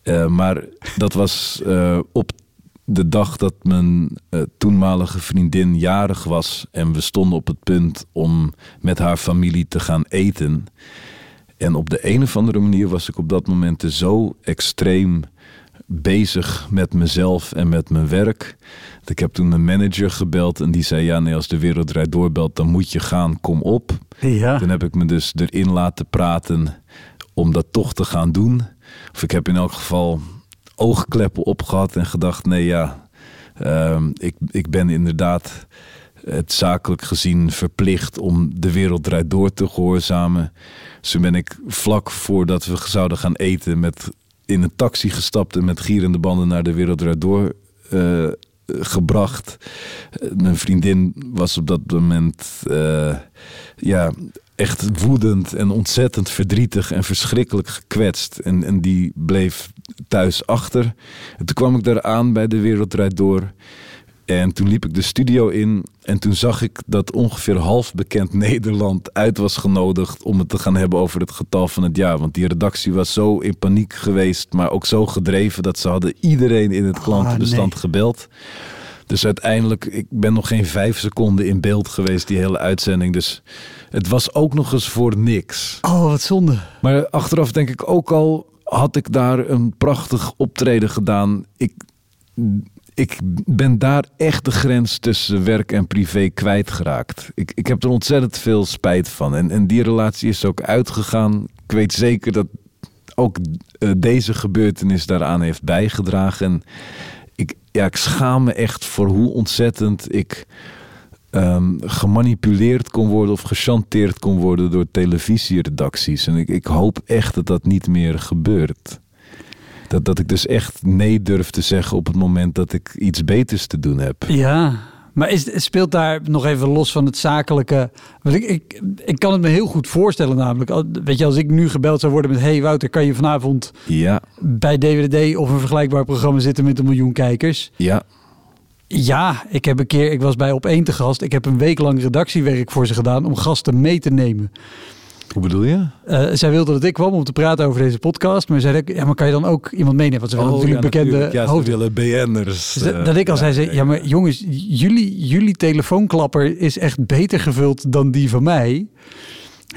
[0.05, 0.65] Uh, maar
[0.97, 2.33] dat was uh, op
[2.85, 6.67] de dag dat mijn uh, toenmalige vriendin jarig was.
[6.71, 10.65] En we stonden op het punt om met haar familie te gaan eten.
[11.57, 15.23] En op de een of andere manier was ik op dat moment zo extreem
[15.87, 18.57] bezig met mezelf en met mijn werk.
[19.05, 22.57] Ik heb toen mijn manager gebeld en die zei: Ja, nee, als de wereldrijd doorbelt,
[22.57, 23.99] dan moet je gaan, kom op.
[24.21, 24.59] Ja.
[24.59, 26.83] Toen heb ik me dus erin laten praten
[27.35, 28.61] om dat toch te gaan doen.
[29.13, 30.21] Of ik heb in elk geval
[30.75, 33.09] oogkleppen opgehad en gedacht: Nee, ja,
[33.63, 35.67] uh, ik, ik ben inderdaad
[36.25, 40.53] het zakelijk gezien verplicht om de wereldrijd door te gehoorzamen.
[41.01, 44.11] Dus toen ben ik vlak voordat we zouden gaan eten met
[44.47, 47.53] in een taxi gestapt en met gierende banden naar de wereld door
[47.93, 48.29] uh,
[48.67, 49.57] gebracht.
[50.37, 53.17] mijn vriendin was op dat moment uh,
[53.77, 54.13] ja,
[54.55, 58.39] echt woedend en ontzettend verdrietig en verschrikkelijk gekwetst.
[58.39, 59.73] En, en die bleef
[60.09, 60.85] thuis achter.
[61.39, 63.53] En toen kwam ik daar aan bij de Wereldrijd Door.
[64.41, 68.33] En toen liep ik de studio in en toen zag ik dat ongeveer half bekend
[68.49, 72.19] Nederland uit was genodigd om het te gaan hebben over het getal van het jaar.
[72.19, 76.15] Want die redactie was zo in paniek geweest, maar ook zo gedreven dat ze hadden
[76.21, 78.29] iedereen in het ah, klantenbestand gebeld.
[79.07, 83.13] Dus uiteindelijk, ik ben nog geen vijf seconden in beeld geweest, die hele uitzending.
[83.13, 83.43] Dus
[83.91, 85.79] het was ook nog eens voor niks.
[85.83, 86.59] Oh, wat zonde.
[86.81, 91.45] Maar achteraf denk ik ook al, had ik daar een prachtig optreden gedaan.
[91.57, 91.73] Ik,
[92.95, 97.31] ik ben daar echt de grens tussen werk en privé kwijtgeraakt.
[97.35, 99.37] Ik, ik heb er ontzettend veel spijt van.
[99.37, 101.47] En, en die relatie is ook uitgegaan.
[101.65, 102.47] Ik weet zeker dat
[103.15, 103.39] ook
[103.79, 106.47] uh, deze gebeurtenis daaraan heeft bijgedragen.
[106.47, 106.63] En
[107.35, 110.47] ik, ja, ik schaam me echt voor hoe ontzettend ik
[111.31, 116.27] um, gemanipuleerd kon worden of gechanteerd kon worden door televisieredacties.
[116.27, 119.01] En ik, ik hoop echt dat dat niet meer gebeurt.
[119.93, 123.25] Dat, dat ik dus echt nee durf te zeggen op het moment dat ik iets
[123.25, 124.25] beters te doen heb.
[124.29, 124.79] Ja,
[125.13, 127.91] maar is, speelt daar nog even los van het zakelijke?
[128.23, 130.85] Want ik, ik, ik kan het me heel goed voorstellen namelijk.
[131.05, 132.41] Weet je, als ik nu gebeld zou worden met...
[132.41, 136.85] hey Wouter, kan je vanavond Ja, bij DWD of een vergelijkbaar programma zitten met een
[136.85, 137.71] miljoen kijkers?
[137.77, 138.03] ja,
[138.87, 141.23] Ja, ik heb een keer, ik was bij Op 1 te gast.
[141.23, 144.53] Ik heb een week lang redactiewerk voor ze gedaan om gasten mee te nemen.
[145.33, 145.87] Hoe bedoel je?
[146.05, 148.49] Eh, zij wilde dat ik kwam om te praten over deze podcast.
[148.49, 150.19] Maar zei ik, ja, maar kan je dan ook iemand meenemen?
[150.21, 152.73] Want ze willen natuurlijk bekende Oh, Ja, ze willen BN'ers.
[152.73, 156.59] Dus dat, eh, dat ik al zei, ze, ja, ja, maar jongens, jullie, jullie telefoonklapper
[156.59, 158.87] is echt beter gevuld dan die van mij.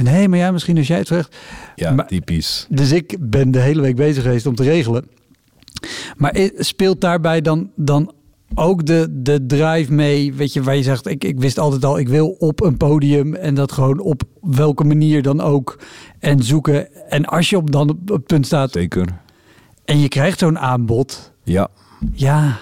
[0.03, 1.35] Nee, maar ja, misschien als jij het zegt.
[1.75, 2.65] Ja, maar- typisch.
[2.69, 5.05] Dus ik ben de hele week bezig geweest om te regelen.
[6.17, 8.11] Maar speelt daarbij dan, dan
[8.55, 11.99] ook de, de drive mee, weet je, waar je zegt, ik, ik wist altijd al,
[11.99, 15.79] ik wil op een podium en dat gewoon op welke manier dan ook
[16.19, 17.09] en zoeken.
[17.09, 19.07] En als je op dan op het punt staat Zeker.
[19.85, 21.67] en je krijgt zo'n aanbod, Ja,
[22.13, 22.57] ja,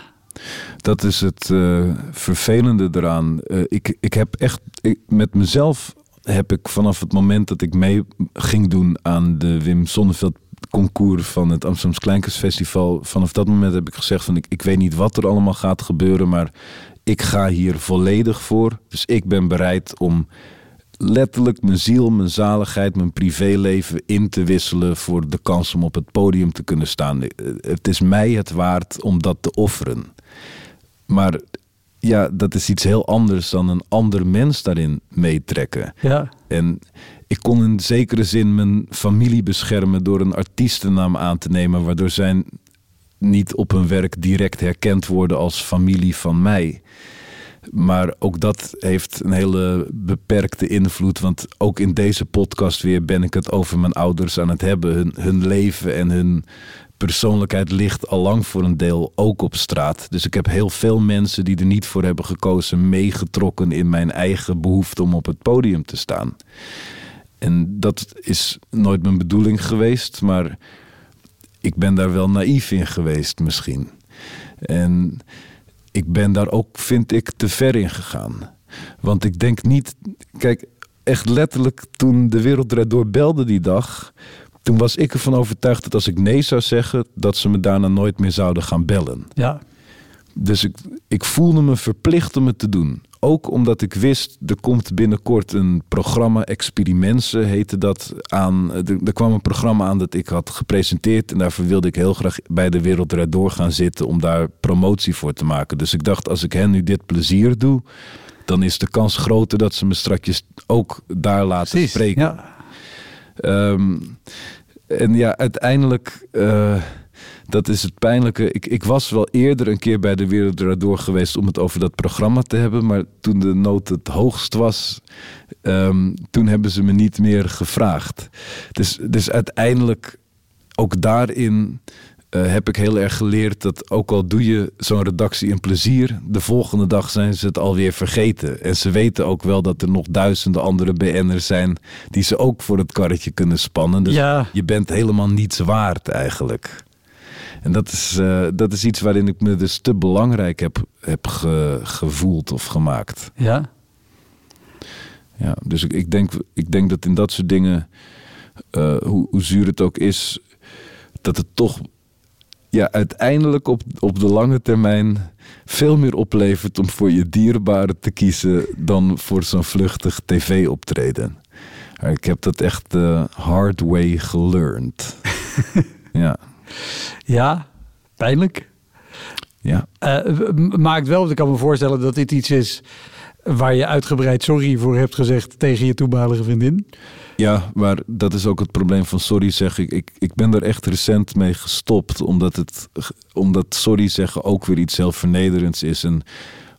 [0.77, 3.41] dat is het eh, vervelende eraan.
[3.41, 7.73] Eh, ik, ik heb echt, ik, met mezelf heb ik vanaf het moment dat ik
[7.73, 10.37] mee ging doen aan de Wim Sonneveld
[10.69, 12.99] concours van het Amsterdamse Kleinkunstfestival.
[13.03, 15.81] Vanaf dat moment heb ik gezegd van ik, ik weet niet wat er allemaal gaat
[15.81, 16.51] gebeuren, maar
[17.03, 18.79] ik ga hier volledig voor.
[18.87, 20.27] Dus ik ben bereid om
[20.97, 25.95] letterlijk mijn ziel, mijn zaligheid, mijn privéleven in te wisselen voor de kans om op
[25.95, 27.23] het podium te kunnen staan.
[27.23, 27.27] Eh,
[27.61, 30.03] Het is mij het waard om dat te offeren.
[31.05, 31.39] Maar
[31.99, 35.93] ja, dat is iets heel anders dan een ander mens daarin meetrekken.
[36.01, 36.79] ja, En
[37.27, 42.09] ik kon in zekere zin mijn familie beschermen door een artiestennaam aan te nemen, waardoor
[42.09, 42.43] zij
[43.17, 46.81] niet op hun werk direct herkend worden als familie van mij.
[47.71, 51.19] Maar ook dat heeft een hele beperkte invloed.
[51.19, 54.93] Want ook in deze podcast weer ben ik het over mijn ouders aan het hebben.
[54.93, 56.45] Hun, hun leven en hun
[56.97, 60.07] persoonlijkheid ligt al lang voor een deel ook op straat.
[60.09, 64.11] Dus ik heb heel veel mensen die er niet voor hebben gekozen meegetrokken in mijn
[64.11, 66.35] eigen behoefte om op het podium te staan.
[67.43, 70.57] En dat is nooit mijn bedoeling geweest, maar
[71.61, 73.89] ik ben daar wel naïef in geweest misschien.
[74.59, 75.19] En
[75.91, 78.49] ik ben daar ook, vind ik, te ver in gegaan.
[78.99, 79.95] Want ik denk niet,
[80.37, 80.65] kijk,
[81.03, 84.13] echt letterlijk toen de wereld door belde die dag,
[84.61, 87.87] toen was ik ervan overtuigd dat als ik nee zou zeggen, dat ze me daarna
[87.87, 89.25] nooit meer zouden gaan bellen.
[89.33, 89.61] ja,
[90.33, 90.77] Dus ik,
[91.07, 93.01] ik voelde me verplicht om het te doen.
[93.23, 98.73] Ook omdat ik wist, er komt binnenkort een programma, Experimensen heette dat, aan.
[98.73, 101.31] Er, er kwam een programma aan dat ik had gepresenteerd.
[101.31, 104.49] En daarvoor wilde ik heel graag bij de Wereld Eruit Door gaan zitten om daar
[104.49, 105.77] promotie voor te maken.
[105.77, 107.81] Dus ik dacht, als ik hen nu dit plezier doe,
[108.45, 111.91] dan is de kans groter dat ze me strakjes ook daar laten precies.
[111.91, 112.21] spreken.
[112.21, 112.53] Ja,
[113.35, 113.97] Ehm,
[114.87, 116.81] en ja, uiteindelijk, eh,
[117.47, 118.51] dat is het pijnlijke.
[118.51, 121.79] Ik, ik was wel eerder een keer bij de Wereld Door geweest om het over
[121.79, 122.85] dat programma te hebben.
[122.85, 125.01] Maar toen de nood het hoogst was,
[125.61, 128.29] ehm, toen hebben ze me niet meer gevraagd.
[128.71, 130.17] Dus, dus uiteindelijk,
[130.75, 131.79] ook daarin
[132.29, 136.19] eh, heb ik heel erg geleerd dat ook al doe je zo'n redactie een plezier,
[136.27, 138.61] de volgende dag zijn ze het alweer vergeten.
[138.61, 141.77] En ze weten ook wel dat er nog duizenden andere BN'ers zijn
[142.09, 144.03] die ze ook voor het karretje kunnen spannen.
[144.03, 144.47] Dus Ja.
[144.53, 146.83] je bent helemaal niets waard eigenlijk.
[147.63, 151.27] En dat is, eh, dat is iets waarin ik me dus te belangrijk heb, heb
[151.27, 153.31] ge- gevoeld of gemaakt.
[153.35, 153.69] ja,
[155.37, 157.87] Ja, dus ik, ik, denk, ik denk dat in dat soort dingen,
[158.69, 160.39] eh, hoe, hoe zuur het ook is,
[161.21, 161.79] dat het toch
[162.69, 165.17] ja, uiteindelijk op, op de lange termijn
[165.65, 171.37] veel meer oplevert om voor je dierbaren te kiezen dan voor zo'n vluchtig tv-optreden.
[172.11, 175.17] Ik heb dat echt de hard way gelearned.
[176.13, 176.37] ja,
[177.25, 177.67] ja,
[178.15, 178.69] pijnlijk.
[179.61, 179.87] ja.
[179.99, 182.83] Eh, maakt wel, want ik kan me voorstellen dat dit iets is
[183.43, 186.85] waar je uitgebreid sorry voor hebt gezegd tegen je toenmalige vriendin.
[187.35, 189.83] Ja, maar dat is ook het probleem van sorry zeggen.
[189.83, 192.89] Ik, ik, ik ben er echt recent mee gestopt, omdat, het,
[193.33, 196.03] omdat sorry zeggen ook weer iets heel vernederends is.
[196.03, 196.21] En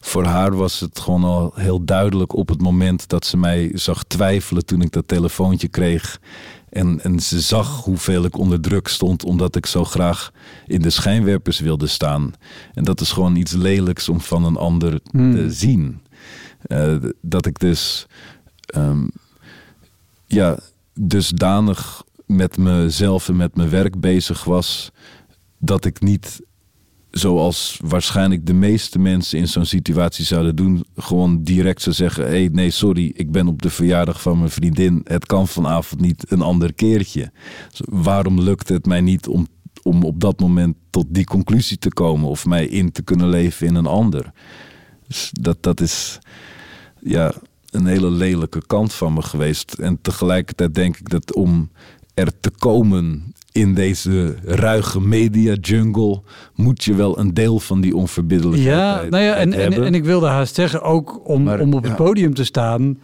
[0.06, 4.04] voor haar was het gewoon al heel duidelijk op het moment dat ze mij zag
[4.04, 6.20] twijfelen toen ik dat telefoontje kreeg.
[6.68, 10.32] En, en ze zag hoeveel ik onder druk stond, omdat ik zo graag
[10.66, 12.32] in de schijnwerpers wilde staan.
[12.74, 16.00] En dat is gewoon iets lelijks om van een ander te zien.
[16.62, 18.06] Eh, dat ik dus
[18.66, 19.06] ehm,
[20.26, 20.58] ja,
[20.94, 24.90] dusdanig met mezelf en met mijn werk bezig was,
[25.58, 26.40] dat ik niet,
[27.14, 32.30] zoals waarschijnlijk de meeste mensen in zo'n situatie zouden doen, gewoon direct zou zeggen: hé,
[32.30, 35.00] hey, nee, sorry, ik ben op de verjaardag van mijn vriendin.
[35.04, 37.32] Het kan vanavond niet een ander keertje.
[37.70, 39.46] Dus waarom lukt het mij niet om
[39.82, 43.66] om op dat moment tot die conclusie te komen of mij in te kunnen leven
[43.66, 44.32] in een ander.
[45.06, 46.18] Dus dat, dat is
[47.00, 47.34] ja,
[47.70, 49.72] een hele lelijke kant van me geweest.
[49.72, 51.70] En tegelijkertijd denk ik dat om
[52.14, 56.22] er te komen in deze ruige media jungle
[56.54, 59.52] moet je wel een deel van die onverbiddelijkheid Ja, nou ja, en,
[59.84, 62.98] en, ik wilde haast zeggen, ook om, Maar, om op het podium te staan.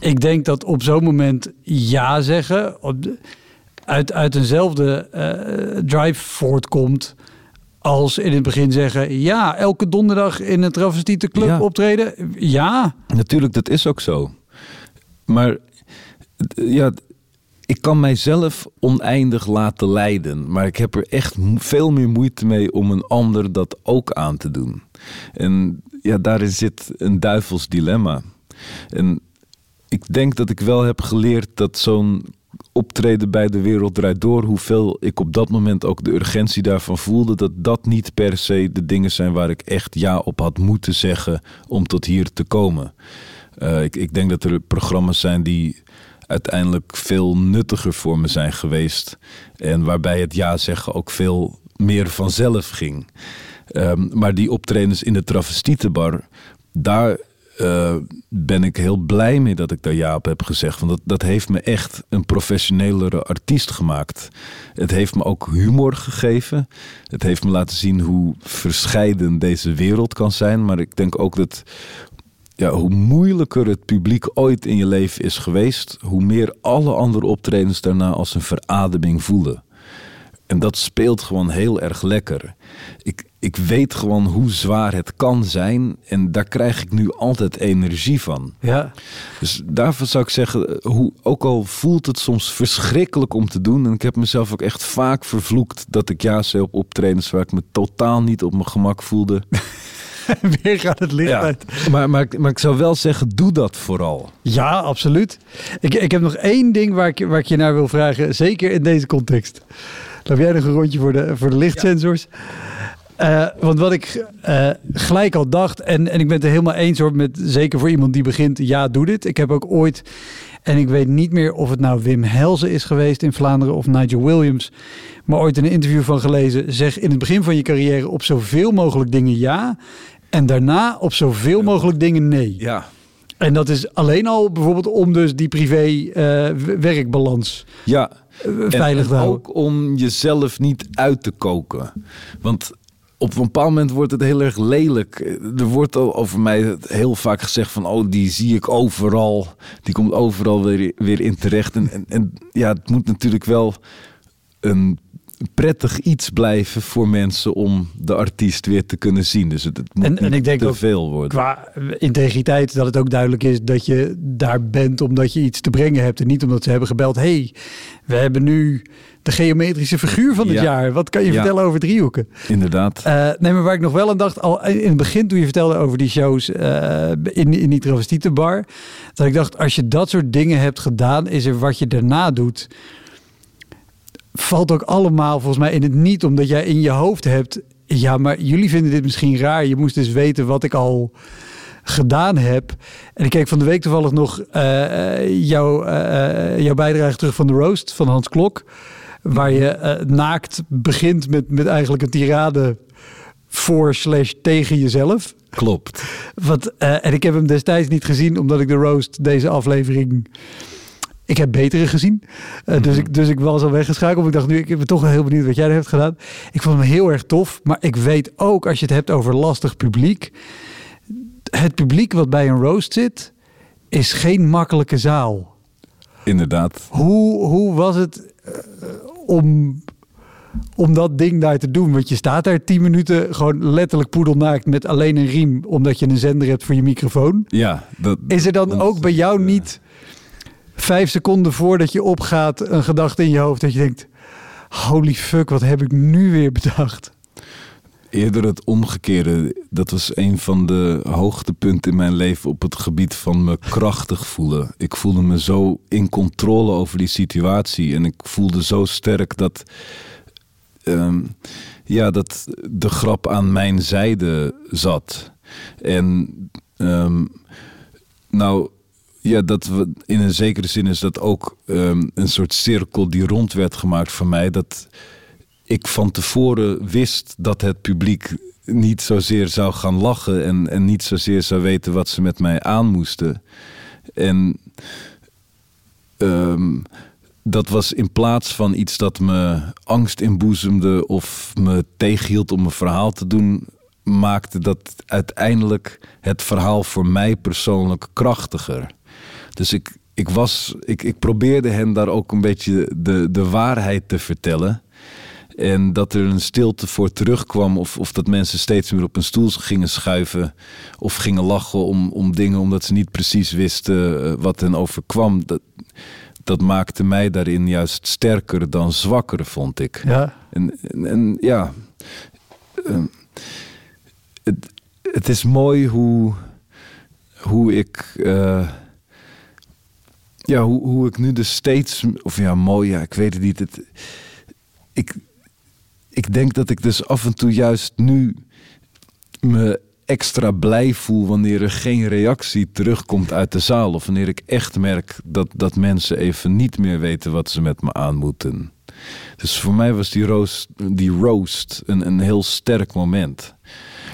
[0.00, 3.18] Ik denk dat op zo'n moment ja zeggen op de-
[3.84, 7.14] uit, uit eenzelfde eh, drive voortkomt
[7.78, 9.20] als in het begin zeggen...
[9.20, 11.60] ja, elke donderdag in een travestietenclub Ja.
[11.60, 12.14] optreden.
[12.38, 14.30] Ja, Natuurlijk, dat is ook zo.
[15.24, 15.56] Maar
[16.54, 16.92] ja,
[17.70, 20.50] ik kan mijzelf oneindig laten leiden.
[20.50, 24.36] Maar ik heb er echt veel meer moeite mee om een ander dat ook aan
[24.36, 24.82] te doen.
[25.32, 28.22] En ja, daarin zit een duivels dilemma.
[28.88, 29.20] En
[29.88, 32.24] ik denk dat ik wel heb geleerd dat zo'n
[32.72, 36.98] optreden bij de wereld draait door, hoeveel ik op dat moment ook de urgentie daarvan
[36.98, 40.58] voelde, dat dat niet per se de dingen zijn waar ik echt ja op had
[40.58, 42.94] moeten zeggen om tot hier te komen.
[43.54, 45.82] Eh, ik, ik denk dat er programma's zijn die
[46.30, 49.18] uiteindelijk veel nuttiger voor me zijn geweest.
[49.56, 53.06] En waarbij het ja zeggen ook veel meer vanzelf ging.
[53.66, 56.28] Ehm, maar die optredens in de travestietenbar,
[56.72, 57.18] daar
[57.60, 57.96] eh,
[58.28, 60.80] ben ik heel blij mee dat ik daar ja op heb gezegd.
[60.80, 64.28] Want dat, dat heeft me echt een professionelere artiest gemaakt.
[64.74, 66.68] Het heeft me ook humor gegeven.
[67.04, 70.64] Het heeft me laten zien hoe verscheiden deze wereld kan zijn.
[70.64, 71.62] Maar ik denk ook dat
[72.60, 77.26] ja, hoe moeilijker het publiek ooit in je leven is geweest, hoe meer alle andere
[77.26, 79.62] optredens daarna als een verademing voelen.
[80.46, 82.54] En dat speelt gewoon heel erg lekker.
[83.02, 85.96] Ik, ik weet gewoon hoe zwaar het kan zijn.
[86.06, 88.54] En daar krijg ik nu altijd energie van.
[88.60, 88.92] ja.
[89.38, 93.86] Dus daarvoor zou ik zeggen, hoe, ook al voelt het soms verschrikkelijk om te doen.
[93.86, 97.42] En ik heb mezelf ook echt vaak vervloekt dat ik ja zei op optredens waar
[97.42, 99.42] ik me totaal niet op mijn gemak voelde.
[100.62, 101.64] weer gaat het licht uit.
[101.90, 104.30] Maar, maar, ik- maar ik zou wel zeggen, doe dat vooral.
[104.42, 105.38] Ja, absoluut.
[105.80, 108.70] Ik, ik heb nog één ding waar ik, waar ik je naar wil vragen, zeker
[108.70, 109.60] in deze context.
[110.22, 112.26] Loop jij nog een rondje voor de, voor de lichtsensors?
[113.16, 116.74] Eh, want wat ik eh, gelijk al dacht, en, en ik ben het er helemaal
[116.74, 119.24] eens hoor, met, zeker voor iemand die begint, ja, doe dit.
[119.24, 120.02] Ik heb ook ooit,
[120.62, 123.86] en ik weet niet meer of het nou Wim Helzen is geweest in Vlaanderen of
[123.86, 124.72] Nigel Williams,
[125.24, 128.22] maar ooit in een interview van gelezen, zeg in het begin van je carrière op
[128.22, 129.78] zoveel mogelijk dingen ja,
[130.30, 132.54] en daarna op zoveel mogelijk dingen nee.
[132.58, 132.86] Ja,
[133.36, 138.10] En dat is alleen al bijvoorbeeld om dus die privé-werkbalans ja.
[138.68, 139.28] veilig en, te en houden.
[139.28, 141.92] ook om jezelf niet uit te koken.
[142.40, 142.70] Want
[143.20, 145.38] op een bepaald moment wordt het heel erg lelijk.
[145.56, 147.86] Er wordt al over mij heel vaak gezegd van...
[147.86, 149.46] oh, die zie ik overal.
[149.82, 151.76] Die komt overal weer, weer in terecht.
[151.76, 153.74] En, en, en ja, het moet natuurlijk wel
[154.60, 154.98] een
[155.54, 157.54] prettig iets blijven voor mensen...
[157.54, 159.48] om de artiest weer te kunnen zien.
[159.48, 161.28] Dus het, het moet En- en ik denk te ook veel worden.
[161.28, 165.70] Qua integriteit, dat het ook duidelijk is dat je daar bent omdat je iets te
[165.70, 166.20] brengen hebt.
[166.20, 167.16] En niet omdat ze hebben gebeld.
[167.16, 167.54] hey,
[168.04, 168.82] we hebben nu
[169.22, 170.62] de geometrische figuur van het Ja.
[170.62, 170.92] jaar.
[170.92, 171.34] Wat kan je Ja.
[171.34, 172.28] vertellen over driehoeken?
[172.48, 173.02] Inderdaad.
[173.04, 175.44] Eh, nee, maar waar ik nog wel aan dacht, al in het begin toen je
[175.44, 178.64] vertelde over die shows eh, in, in die travestietenbar,
[179.14, 182.30] dat ik dacht, als je dat soort dingen hebt gedaan, is er wat je daarna
[182.30, 182.68] doet,
[184.32, 188.16] valt ook allemaal volgens mij in het niet, omdat jij in je hoofd hebt, ja,
[188.18, 189.66] maar jullie vinden dit misschien raar.
[189.66, 191.12] Je moest dus weten wat ik al
[191.82, 192.72] gedaan heb.
[193.14, 195.84] En ik keek van de week toevallig nog eh, jouw,
[196.56, 198.64] jouw bijdrage terug van de roast van Hans Klok.
[199.22, 202.76] Waar je eh, naakt begint met, met eigenlijk een tirade
[203.46, 205.34] voor slash tegen jezelf.
[205.50, 206.02] Klopt.
[206.34, 210.26] Wat, eh, en ik heb hem destijds niet gezien, omdat ik de roast deze aflevering.
[211.24, 212.22] Ik heb betere gezien.
[212.64, 214.26] Eh, dus, ik, dus ik was al weggeschakeld.
[214.26, 216.16] Ik dacht nu, ik ben toch heel benieuwd wat jij er hebt gedaan.
[216.52, 217.60] Ik vond hem heel erg tof.
[217.62, 220.32] Maar ik weet ook, als je het hebt over lastig publiek.
[221.50, 223.32] Het publiek wat bij een roast zit,
[223.88, 225.56] is geen makkelijke zaal.
[226.24, 226.86] Inderdaad.
[226.90, 228.32] Hoe, hoe was het
[229.30, 229.80] om,
[230.76, 231.92] om dat ding daar te doen?
[231.92, 236.08] Want je staat daar tien minuten gewoon letterlijk poedelnaakt met alleen een riem, omdat je
[236.08, 237.44] een zender hebt voor je microfoon.
[237.46, 239.80] Ja, dat, Is er dan ook bij jou eh, niet
[240.74, 244.06] vijf seconden voordat je opgaat een gedachte in je hoofd dat je denkt,
[244.68, 247.12] holy fuck, wat heb ik nu weer bedacht?
[248.10, 249.64] Eerder het omgekeerde.
[249.70, 254.26] Dat was een van de hoogtepunten in mijn leven op het gebied van me krachtig
[254.26, 254.74] voelen.
[254.76, 257.94] Ik voelde me zo in controle over die situatie.
[257.94, 259.62] En ik voelde zo sterk dat,
[260.82, 261.20] ehm,
[261.84, 265.32] ja, dat de grap aan mijn zijde zat.
[265.82, 266.28] En
[266.76, 267.24] ehm,
[268.30, 268.68] nou,
[269.20, 269.70] ja, dat
[270.06, 274.12] in een zekere zin is dat ook ehm, een soort cirkel die rond werd gemaakt
[274.12, 274.50] voor mij.
[274.50, 274.88] Dat
[275.70, 281.42] ik van tevoren wist dat het publiek niet zozeer zou gaan lachen en, niet zozeer
[281.42, 283.42] zou weten wat ze met mij aan moesten.
[284.14, 284.58] En
[286.16, 286.78] ehm,
[287.42, 292.70] dat was in plaats van iets dat me angst inboezemde of me tegenhield om een
[292.70, 293.66] verhaal te doen,
[294.02, 298.90] maakte dat uiteindelijk het verhaal voor mij persoonlijk krachtiger.
[299.50, 304.08] Dus ik, ik, was, ik, ik probeerde hen daar ook een beetje de, de waarheid
[304.08, 304.82] te vertellen.
[305.60, 307.78] En dat er een stilte voor terugkwam.
[307.78, 310.54] Of, of dat mensen steeds meer op een stoel gingen schuiven.
[310.98, 315.46] Of gingen lachen om, om dingen omdat ze niet precies wisten eh, wat hen overkwam.
[315.46, 315.60] Dat,
[316.44, 320.02] dat maakte mij daarin juist sterker dan zwakker, vond ik.
[320.04, 320.34] Ja.
[320.50, 321.72] En, en, en ja.
[322.84, 323.06] ehm,
[324.42, 326.34] het, het is mooi hoe,
[327.40, 328.12] hoe ik.
[328.16, 328.68] eh,
[330.36, 332.04] ja, hoe, hoe ik nu dus steeds.
[332.22, 333.58] Of ja, mooi, ja, ik weet het niet.
[333.58, 333.80] Het,
[334.92, 335.14] ik,
[336.10, 338.36] ik denk dat ik dus af en toe juist nu
[339.40, 343.92] me extra blij voel wanneer er geen reactie terugkomt uit de zaal.
[343.92, 347.82] Of wanneer ik echt merk dat, dat mensen even niet meer weten wat ze met
[347.82, 348.72] me aan moeten.
[349.36, 353.54] Dus voor mij was die roast, die roast een, een heel sterk moment.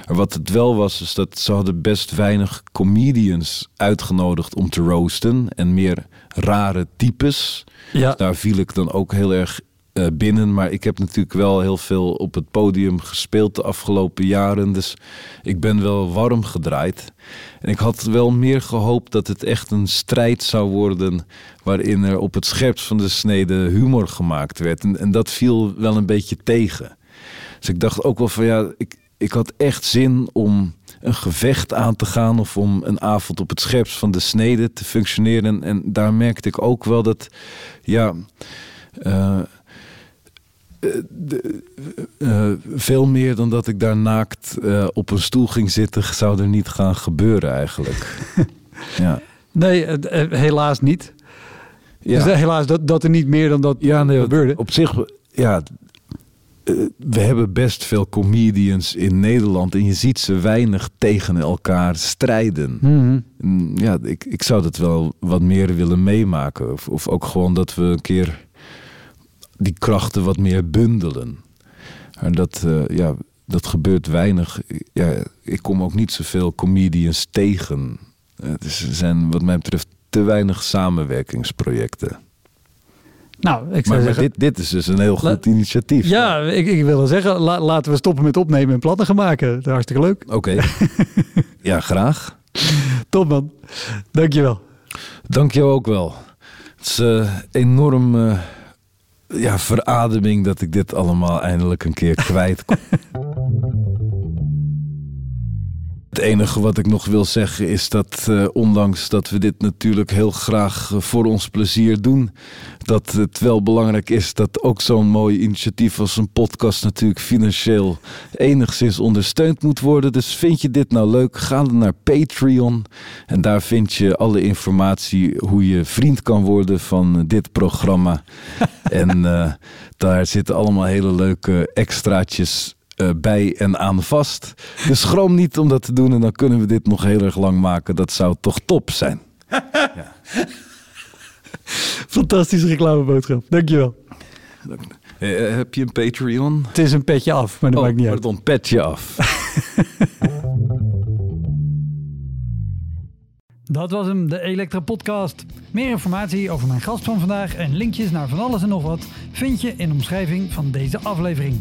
[0.07, 4.81] Maar wat het wel was, is dat ze hadden best weinig comedians uitgenodigd om te
[4.81, 5.49] roosten.
[5.49, 7.65] En meer rare types.
[7.93, 8.15] Ja.
[8.15, 9.61] Daar viel ik dan ook heel erg
[9.97, 10.55] eh, binnen.
[10.55, 14.73] Maar ik heb natuurlijk wel heel veel op het podium gespeeld de afgelopen jaren.
[14.73, 14.97] Dus
[15.43, 17.13] ik ben wel warm gedraaid.
[17.61, 21.27] En ik had wel meer gehoopt dat het echt een strijd zou worden.
[21.63, 24.83] waarin er op het scherpst van de snede humor gemaakt werd.
[24.83, 26.97] En, en dat viel wel een beetje tegen.
[27.59, 31.75] Dus ik dacht ook wel van ja, ik, ik had echt zin om een gevecht
[31.75, 35.63] aan te gaan of om een avond op het scherpst van de snede te functioneren.
[35.63, 37.29] En daar merkte ik ook wel dat,
[37.83, 38.15] ja,
[39.03, 39.41] eh,
[41.11, 41.63] de-
[42.19, 46.41] eh, veel meer dan dat ik daar naakt eh, op een stoel ging zitten, zou
[46.41, 48.19] er niet gaan gebeuren eigenlijk.
[48.99, 49.21] ja.
[49.53, 51.15] Nee, eh, eh, helaas niet.
[52.01, 52.25] Ja.
[52.25, 54.57] Dus, eh, helaas dat, dat er niet meer dan dat Ja, nee, gebeurde.
[54.57, 54.95] op zich,
[55.33, 55.63] ja,
[56.65, 61.97] eh, we hebben best veel comedians in Nederland en je ziet ze weinig tegen elkaar
[61.97, 62.79] strijden.
[62.81, 63.19] Mhm.
[63.41, 66.73] En Ja, ik, ik zou dat wel wat meer willen meemaken.
[66.73, 68.46] Of, of ook gewoon dat we een keer
[69.59, 71.39] die krachten wat meer bundelen.
[72.19, 74.61] En dat, eh, ja, dat gebeurt weinig.
[74.93, 77.99] Ja, ik kom ook niet zoveel comedians tegen.
[78.59, 82.19] Dus er zijn wat mij betreft te weinig samenwerkingsprojecten.
[83.41, 84.23] Nou, ik zou Maar, maar zeggen...
[84.23, 86.07] dit, dit is dus een heel La- goed initiatief.
[86.09, 89.17] Ja, ik, ik wil wel zeggen, la- laten we stoppen met opnemen en plannen gaan
[89.17, 89.49] maken.
[89.49, 90.25] Dat is hartstikke leuk.
[90.27, 90.57] Oké.
[91.63, 92.39] ja, graag.
[93.09, 93.53] Top man.
[94.11, 94.61] Dankjewel.
[95.29, 96.15] Dank jou ook wel.
[96.77, 98.39] Het is eh, enorm eh,
[99.29, 102.77] ja, verademing dat ik dit allemaal eindelijk een keer kwijt kon.
[106.17, 110.11] Het enige wat ik nog wil zeggen is dat, eh, ondanks dat we dit natuurlijk
[110.11, 112.31] heel graag eh, voor ons plezier doen,
[112.79, 117.99] dat het wel belangrijk is dat ook zo'n mooi initiatief als een podcast natuurlijk financieel
[118.37, 120.13] enigszins ondersteund moet worden.
[120.13, 121.37] Dus vind je dit nou leuk?
[121.37, 122.85] Ga dan naar Patreon
[123.27, 128.23] en daar vind je alle informatie hoe je vriend kan worden van dit programma.
[128.83, 129.53] en eh,
[129.97, 134.55] daar zitten allemaal hele leuke extraatjes eh, bij en aan vast.
[134.87, 137.37] Dus schroom niet om dat te doen en dan kunnen we dit nog heel erg
[137.37, 137.97] lang maken.
[137.97, 139.21] Dat zou toch top zijn.
[142.17, 143.45] Fantastische reclameboodschap.
[143.49, 144.05] Dankjewel.
[145.19, 146.65] Eh, heb je een Patreon?
[146.69, 148.21] Het is een petje af, maar dat oh, maakt niet uit.
[148.21, 149.17] pardon, pet je af.
[153.71, 155.45] Dat was hem, de Elektra Podcast.
[155.71, 159.07] Meer informatie over mijn gast van vandaag en linkjes naar van alles en nog wat
[159.33, 161.61] vind je in de omschrijving van deze aflevering.